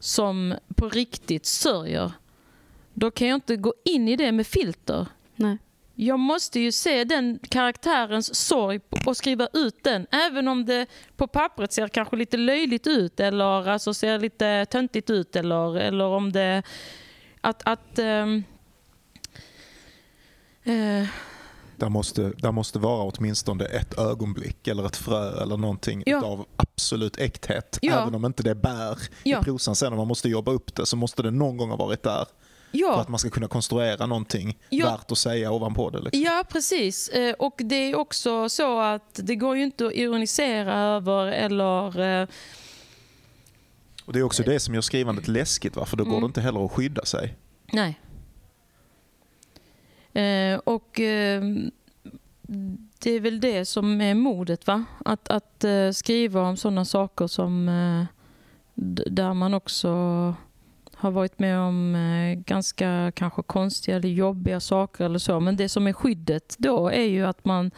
[0.00, 2.12] som på riktigt sörjer,
[2.94, 5.06] då kan jag inte gå in i det med filter.
[5.36, 5.58] Nej.
[5.94, 10.06] Jag måste ju se den karaktärens sorg och skriva ut den.
[10.10, 10.86] Även om det
[11.16, 15.36] på pappret ser kanske lite löjligt ut eller alltså ser lite töntigt ut.
[15.36, 16.62] Eller, eller om det...
[17.40, 17.62] Att...
[17.68, 18.44] att ehm,
[20.64, 21.08] eh,
[21.80, 26.24] Där måste, där måste vara åtminstone ett ögonblick eller ett frö eller någonting Ja.
[26.24, 27.78] av absolut äkthet.
[27.82, 28.02] Ja.
[28.02, 29.40] Även om inte det bär Ja.
[29.40, 31.76] i prosan sen när man måste jobba upp det så måste det någon gång ha
[31.76, 32.24] varit där.
[32.70, 34.86] För Ja, att man ska kunna konstruera någonting Ja.
[34.90, 36.00] värt att säga ovanpå det.
[36.00, 36.22] Liksom.
[36.22, 37.08] ja precis.
[37.08, 42.20] Eh, Och det är också så att det går ju inte att ironisera över eller...
[42.22, 42.28] eh,
[44.04, 45.86] Och Det är också det som gör skrivandet läskigt, va?
[45.86, 46.22] för då går Mm.
[46.22, 47.34] det inte heller att skydda sig.
[47.72, 48.00] Nej.
[50.12, 51.42] Eh, och eh,
[52.98, 54.84] det är väl det som är modet, va?
[55.04, 58.04] Att, att eh, skriva om sådana saker som eh,
[59.10, 59.88] där man också
[60.94, 65.40] har varit med om eh, ganska kanske konstiga eller jobbiga saker eller så.
[65.40, 67.70] Men det som är skyddet då är ju att man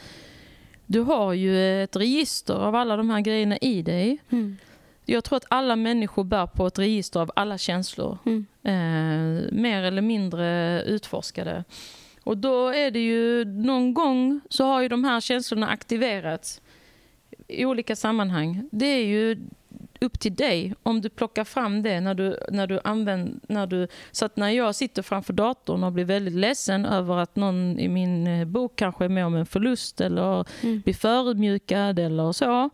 [0.87, 4.18] du har ju ett register av alla de här grejerna i dig.
[4.30, 4.57] Mm.
[5.05, 8.47] Jag tror att alla människor bär på ett register av alla känslor Mm.
[8.62, 11.64] eh, mer eller mindre utforskade.
[12.25, 16.61] Och då är det ju någon gång så har ju de här känslorna aktiverats
[17.49, 18.68] i olika sammanhang.
[18.73, 19.39] Det är ju
[20.01, 23.35] upp till dig om du plockar fram det när du, när du använder...
[23.49, 27.37] När du, så att när jag sitter framför datorn och blir väldigt ledsen över att
[27.37, 30.81] någon i min eh, bok kanske är med om en förlust eller Mm.
[30.81, 32.70] blir förödmjukad eller så,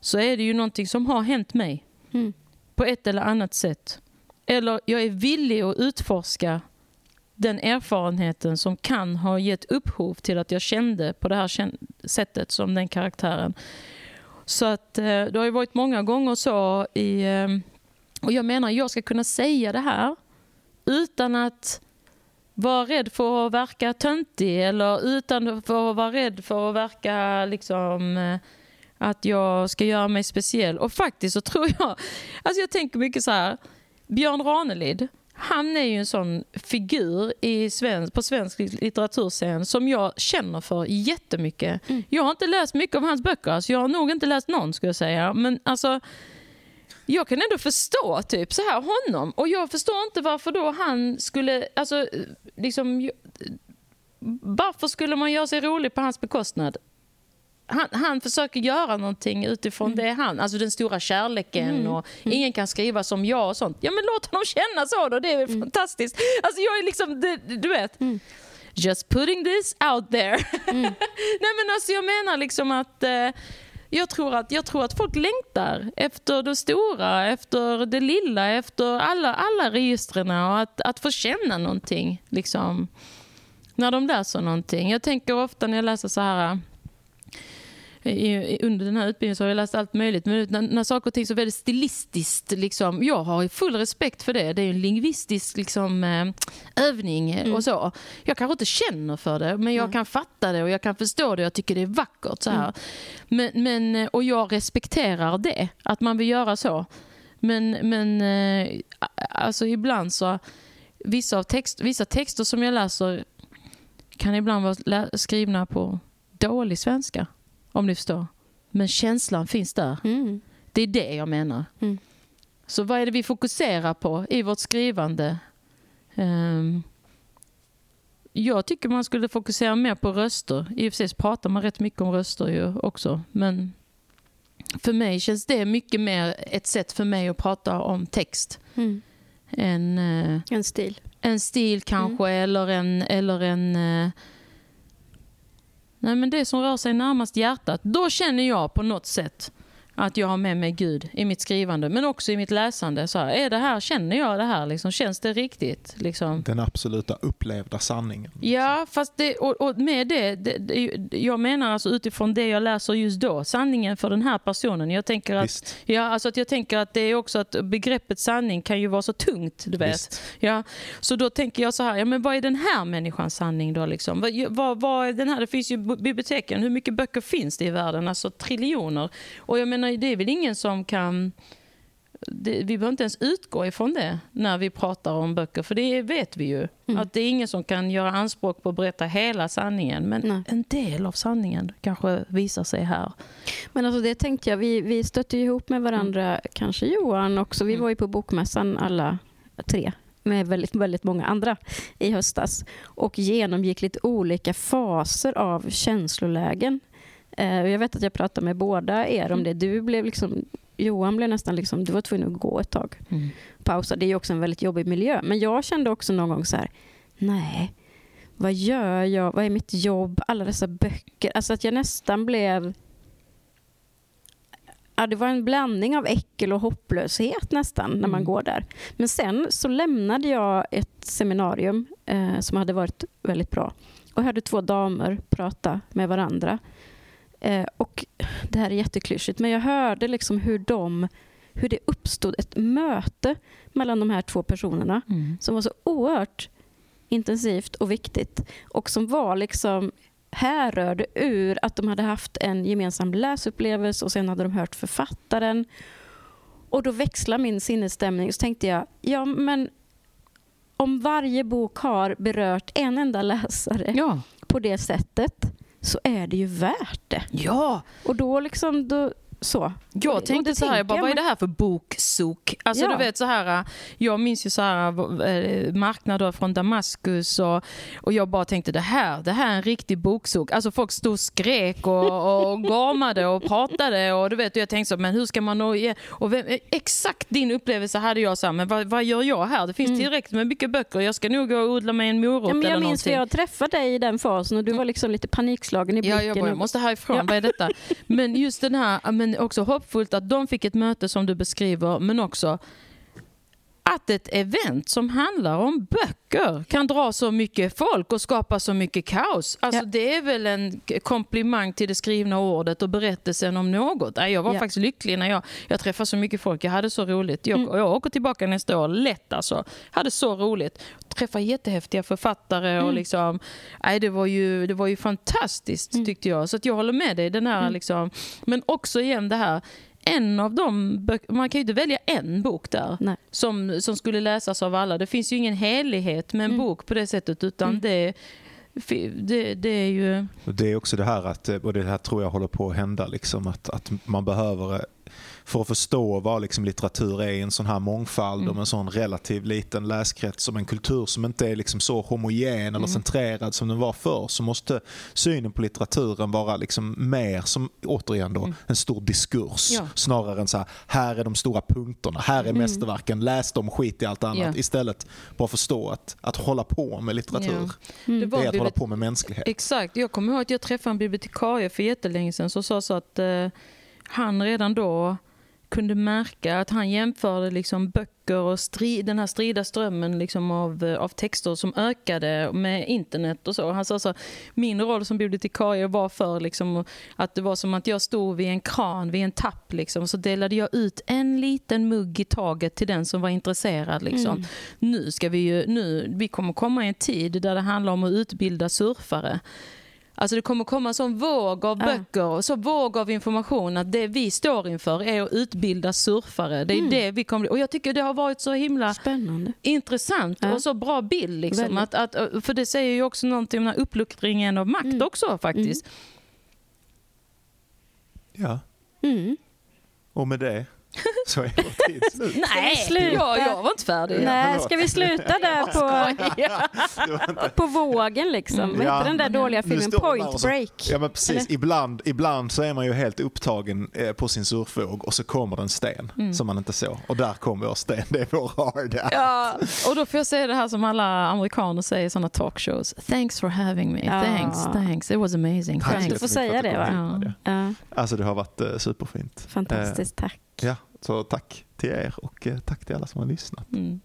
[0.00, 2.32] så är det ju någonting som har hänt mig Mm.
[2.74, 4.00] på ett eller annat sätt.
[4.46, 6.60] Eller jag är villig att utforska
[7.42, 11.72] den erfarenheten som kan ha gett upphov till att jag kände på det här
[12.04, 13.54] sättet som den karaktären.
[14.44, 17.22] Så att eh, det har ju varit många gånger så i...
[17.22, 17.48] Eh,
[18.22, 20.16] och jag menar, jag ska kunna säga det här
[20.84, 21.80] utan att
[22.54, 27.44] vara rädd för att verka töntig eller utan för att vara rädd för att verka
[27.44, 28.38] liksom eh,
[28.98, 30.78] att jag ska göra mig speciell.
[30.78, 31.98] Och faktiskt så tror jag,
[32.42, 33.56] alltså jag tänker mycket så här,
[34.06, 35.08] Björn Ranelid,
[35.42, 40.84] han är ju en sån figur i svensk, på svensk litteraturscen som jag känner för
[40.88, 41.88] jättemycket.
[41.88, 42.02] Mm.
[42.08, 44.72] Jag har inte läst mycket av hans böcker, alltså jag har nog inte läst någon
[44.72, 45.34] skulle jag säga.
[45.34, 46.00] Men alltså,
[47.06, 49.30] jag kan ändå förstå typ så här honom.
[49.30, 52.06] Och jag förstår inte varför då han skulle, alltså
[52.56, 53.10] liksom,
[54.42, 56.76] varför skulle man göra sig rolig på hans bekostnad?
[57.72, 61.92] Han, han försöker göra någonting utifrån det han, alltså den stora kärleken Mm.
[61.92, 63.76] och ingen kan skriva som jag och sånt.
[63.80, 66.16] Ja men låt honom känna så då, det är väl fantastiskt.
[66.42, 68.00] Alltså jag är liksom, det, du vet.
[68.00, 68.20] Mm.
[68.74, 70.38] Just putting this out there.
[70.66, 70.82] Mm.
[71.40, 73.28] Nej men alltså jag menar liksom att eh,
[73.90, 78.98] jag tror, att, jag tror att folk längtar efter det stora, efter det lilla, efter
[78.98, 82.22] alla, alla registren och att, att få känna någonting.
[82.28, 82.88] Liksom,
[83.74, 84.90] när de läser någonting.
[84.90, 86.58] Jag tänker ofta när jag läser så här
[88.04, 90.26] i, under den här utbildningen så har jag läst allt möjligt.
[90.26, 94.32] Men när, när saker och ting så väldigt stilistiskt, liksom, jag har full respekt för
[94.32, 94.52] det.
[94.52, 96.26] Det är en lingvistisk liksom, eh,
[96.84, 97.92] övning eh, och så.
[98.22, 101.36] Jag kanske inte känner för det, men jag kan fatta det och jag kan förstå
[101.36, 102.42] det jag tycker det är vackert.
[102.42, 102.72] så här.
[103.28, 106.86] Men, men, eh, och jag respekterar det, att man vill göra så.
[107.40, 108.80] Men, men eh,
[109.30, 110.38] alltså ibland så,
[110.98, 113.24] vissa, av text, vissa texter som jag läser
[114.16, 115.98] kan ibland vara skrivna på
[116.32, 117.26] dålig svenska,
[117.72, 118.26] om ni förstår.
[118.70, 119.96] Men känslan finns där.
[120.04, 120.40] Mm.
[120.72, 121.64] Det är det jag menar.
[121.80, 121.98] Mm.
[122.66, 125.38] Så vad är det vi fokuserar på i vårt skrivande?
[126.14, 126.82] Ehm,
[128.32, 130.66] jag tycker man skulle fokusera mer på röster.
[130.76, 133.20] I och för sig pratar man rätt mycket om röster ju också.
[133.32, 133.72] Men
[134.82, 138.60] för mig känns det mycket mer ett sätt för mig att prata om text.
[138.74, 139.02] Mm.
[139.50, 141.00] Än eh, En stil.
[141.20, 143.02] en stil kanske eller en...
[143.02, 144.10] Eller en eh,
[146.02, 147.80] nej men det som rör sig närmast hjärtat.
[147.82, 149.52] Då känner jag på något sätt
[150.06, 153.08] att jag har med mig Gud i mitt skrivande men också i mitt läsande.
[153.08, 154.66] Så här, är det här, känner jag det här?
[154.66, 155.94] Liksom, känns det riktigt?
[155.98, 156.42] Liksom?
[156.42, 158.30] Den absoluta upplevda sanningen.
[158.40, 162.62] Ja, fast det, och, och med det, det, det, jag menar alltså utifrån det jag
[162.62, 164.90] läser just då, sanningen för den här personen.
[164.90, 165.76] Jag tänker att, Visst.
[165.84, 169.02] ja, alltså att jag tänker att det är också att begreppet sanning kan ju vara
[169.02, 169.94] så tungt, du vet.
[169.94, 170.22] Visst.
[170.40, 170.62] Ja,
[171.00, 173.86] så då tänker jag så här, ja, men vad är den här människans sanning då?
[173.86, 174.20] Liksom?
[174.20, 175.40] Vad, vad, vad är den här?
[175.40, 178.08] Det finns ju biblioteken, hur mycket böcker finns det i världen?
[178.08, 179.08] Alltså triljoner.
[179.38, 181.32] Och jag menar, det är väl ingen som kan...
[182.26, 186.02] Det, vi behöver inte ens utgå ifrån det när vi pratar om böcker, för det
[186.02, 186.68] vet vi ju.
[186.86, 187.00] Mm.
[187.02, 190.42] Att det är ingen som kan göra anspråk på att berätta hela sanningen, men Nej.
[190.46, 193.12] en del av sanningen kanske visar sig här.
[193.72, 197.64] Men alltså det tänkte jag, vi, vi stötte ihop med varandra, kanske Johan också.
[197.64, 197.82] Vi Mm.
[197.82, 199.18] var ju på Bokmässan alla
[199.66, 199.92] tre
[200.24, 201.56] med väldigt, väldigt många andra
[201.98, 206.80] i höstas och genomgick lite olika faser av känslolägen.
[207.36, 209.44] Eh, jag vet att jag pratade med båda er om Mm.
[209.44, 209.66] det.
[209.66, 210.44] Du blev liksom,
[210.76, 212.98] Johan blev nästan liksom, du var tvungen att gå ett tag.
[213.64, 213.96] pausa.
[213.96, 215.20] Det är ju också en väldigt jobbig miljö.
[215.22, 216.70] Men jag kände också någon gång så här,
[217.18, 217.72] nej,
[218.36, 219.32] vad gör jag?
[219.32, 220.20] Vad är mitt jobb?
[220.26, 221.32] Alla dessa böcker.
[221.34, 222.72] Alltså att jag nästan blev...
[224.96, 228.24] Ja, det var en blandning av äckel och hopplöshet nästan när man Mm.
[228.24, 228.64] går där.
[228.96, 233.72] Men sen så lämnade jag ett seminarium eh, som hade varit väldigt bra
[234.14, 236.58] och hörde två damer prata med varandra.
[237.44, 238.04] Eh, och
[238.50, 241.08] Det här är jätteklyschigt, men jag hörde liksom hur, de,
[241.52, 243.34] hur det uppstod ett möte
[243.72, 245.36] mellan de här två personerna Mm.
[245.40, 246.48] som var så oerhört
[247.08, 248.40] intensivt och viktigt
[248.70, 249.92] och som var liksom
[250.30, 255.64] härrörde ur att de hade haft en gemensam läsupplevelse och sen hade de hört författaren.
[256.70, 259.68] Och då växlade min sinnesstämning så tänkte jag, ja men
[260.76, 264.20] om varje bok har berört en enda läsare Ja.
[264.46, 265.52] på det sättet
[265.82, 267.22] så är det ju värt det.
[267.30, 269.12] ja, Och då liksom, då,
[269.42, 269.72] så.
[269.92, 272.54] Jag tänkte så här, jag bara, vad är men- det här för boksok?
[272.62, 272.90] Alltså Ja.
[272.90, 273.64] du vet så här,
[273.98, 274.88] jag minns ju så här
[275.26, 277.64] äh, marknader från Damaskus och,
[278.00, 280.52] och jag bara tänkte det här, det här är en riktig boksok.
[280.52, 284.68] Alltså folk stod och skrek och, och gormade och pratade och du vet, och jag
[284.68, 285.74] tänkte så, men hur ska man nå?
[286.08, 289.66] Och vem, exakt din upplevelse hade jag så här, men vad, vad gör jag här?
[289.66, 292.48] Det finns tillräckligt med mycket böcker, jag ska nog gå och odla mig en morot
[292.48, 293.12] Ja, men eller jag minns någonting.
[293.14, 296.18] att jag träffade dig i den fasen och du var liksom lite panikslagen i blicken.
[296.18, 297.16] Ja, jag, bara, jag måste härifrån.
[297.16, 297.22] Ja.
[297.28, 297.68] Vad är detta?
[298.06, 301.34] Men just den här, ja, men också hoppfullt att de fick ett möte som du
[301.34, 302.58] beskriver, men också
[303.84, 308.74] att ett event som handlar om böcker kan dra så mycket folk och skapa så
[308.74, 309.58] mycket kaos.
[309.60, 309.84] Alltså Ja.
[309.86, 314.16] Det är väl en komplimang till det skrivna ordet och berättelsen om något.
[314.16, 314.58] Jag var Ja.
[314.60, 316.64] faktiskt lycklig när jag, jag träffade så mycket folk.
[316.64, 317.46] Jag hade så roligt.
[317.46, 317.76] Jag, Mm.
[317.78, 319.64] jag åker tillbaka nästa år, lätt alltså.
[319.90, 320.82] Hade så roligt.
[321.16, 322.94] Träffade jättehäftiga författare och Mm.
[322.94, 323.38] liksom,
[323.84, 326.06] nej, det, var ju, det var ju fantastiskt Mm.
[326.06, 326.48] tyckte jag.
[326.48, 327.30] Så att jag håller med dig.
[327.30, 327.72] Den här, Mm.
[327.72, 328.10] liksom,
[328.46, 329.60] men också igen det här,
[330.04, 333.16] en av de böcker, man kan ju inte välja en bok där Nej.
[333.30, 334.98] som, som skulle läsas av alla.
[334.98, 336.66] Det finns ju ingen helighet med en Mm.
[336.66, 337.80] bok på det sättet utan Mm.
[337.80, 338.12] det,
[339.14, 340.26] det, det är ju...
[340.44, 343.06] Det är också det här att, och det här tror jag håller på att hända,
[343.06, 344.80] liksom, att, att man behöver, eh,
[345.44, 348.54] för att förstå vad liksom litteratur är i en sån här mångfald Mm.
[348.54, 352.58] med en sån relativt liten läskrets som en kultur som inte är liksom så homogen
[352.66, 352.88] eller Mm.
[352.88, 354.80] centrerad som den var förr så måste
[355.14, 358.54] synen på litteraturen vara liksom mer som, återigen då, Mm.
[358.66, 359.70] en stor diskurs.
[359.70, 359.88] Ja.
[359.94, 362.58] Snarare än så här, här är de stora punkterna, här är Mm.
[362.62, 364.38] mästerverken, läs dem, skit i allt annat.
[364.38, 364.52] Ja.
[364.56, 365.06] Istället
[365.36, 367.70] bara förstå att, att hålla på med litteratur,
[368.06, 368.20] Mm.
[368.20, 369.48] Det det är att hålla på med mänsklighet.
[369.48, 369.96] Exakt.
[369.96, 373.18] Jag kommer ihåg att jag träffade en bibliotekarie för jättelänge sedan som sa så att
[373.18, 373.46] eh,
[374.08, 375.16] han redan då
[375.72, 380.84] kunde märka att han jämförde liksom böcker och stri, den här strida strömmen liksom av,
[380.84, 383.72] eh, av texter som ökade med internet och så.
[383.72, 384.14] Han sa så
[384.54, 386.84] min roll som bibliotekarie var för liksom,
[387.16, 390.16] att det var som att jag stod vid en kran, vid en tapp liksom, så
[390.16, 394.02] delade jag ut en liten mugg i taget till den som var intresserad.
[394.02, 394.36] Liksom.
[394.36, 394.44] Mm.
[394.78, 398.04] Nu ska vi ju, nu, vi kommer komma i en tid där det handlar om
[398.04, 399.40] att utbilda surfare.
[400.22, 403.92] Alltså det kommer komma en sån våg av böcker och så våg av information att
[403.92, 406.64] det vi står inför är att utbilda surfare.
[406.64, 406.90] Det är Mm.
[406.90, 409.52] det vi kommer Och jag tycker det har varit så himla Spännande.
[409.62, 410.52] intressant Ja.
[410.54, 411.40] och så bra bild.
[411.40, 411.78] Liksom.
[411.78, 412.14] Att, att,
[412.44, 415.02] för det säger ju också någonting om den här uppluckringen av makt Mm.
[415.02, 415.86] också faktiskt.
[418.32, 418.60] Ja.
[419.02, 419.36] Mm.
[420.12, 420.66] Och med det
[421.26, 422.44] så är vår tid slut.
[422.54, 423.12] Nej, sluta?
[423.14, 424.20] jag, jag var inte färdig.
[424.24, 428.60] Nej, ska vi sluta där på, på vågen liksom?
[428.60, 428.76] Mm.
[428.76, 428.94] Vad Ja.
[428.98, 430.00] heter den där dåliga Nu filmen?
[430.00, 430.88] Point så- Break?
[430.90, 431.52] Ja men precis, Eller?
[431.52, 435.56] ibland, ibland så är man ju helt upptagen eh, på sin surfvåg och så kommer
[435.56, 436.34] det en sten Mm.
[436.34, 436.98] som man inte såg.
[437.06, 438.98] Och där kom vår sten, det är vår hard.
[439.12, 439.52] Ja,
[439.88, 442.94] och då får jag säga det här som alla amerikaner säger i sådana talkshows.
[443.06, 444.04] Thanks for having me.
[444.04, 444.22] Ja.
[444.22, 445.10] Thanks, thanks.
[445.10, 445.80] It was amazing.
[445.80, 446.08] Tack Thanks.
[446.12, 447.22] Du får säga det, va?
[447.44, 449.46] Ja, Alltså det har varit eh, superfint.
[449.48, 450.38] fantastiskt, tack.
[450.62, 453.72] Ja, så tack till er och eh, tack till alla som har lyssnat.
[453.72, 454.00] Mm.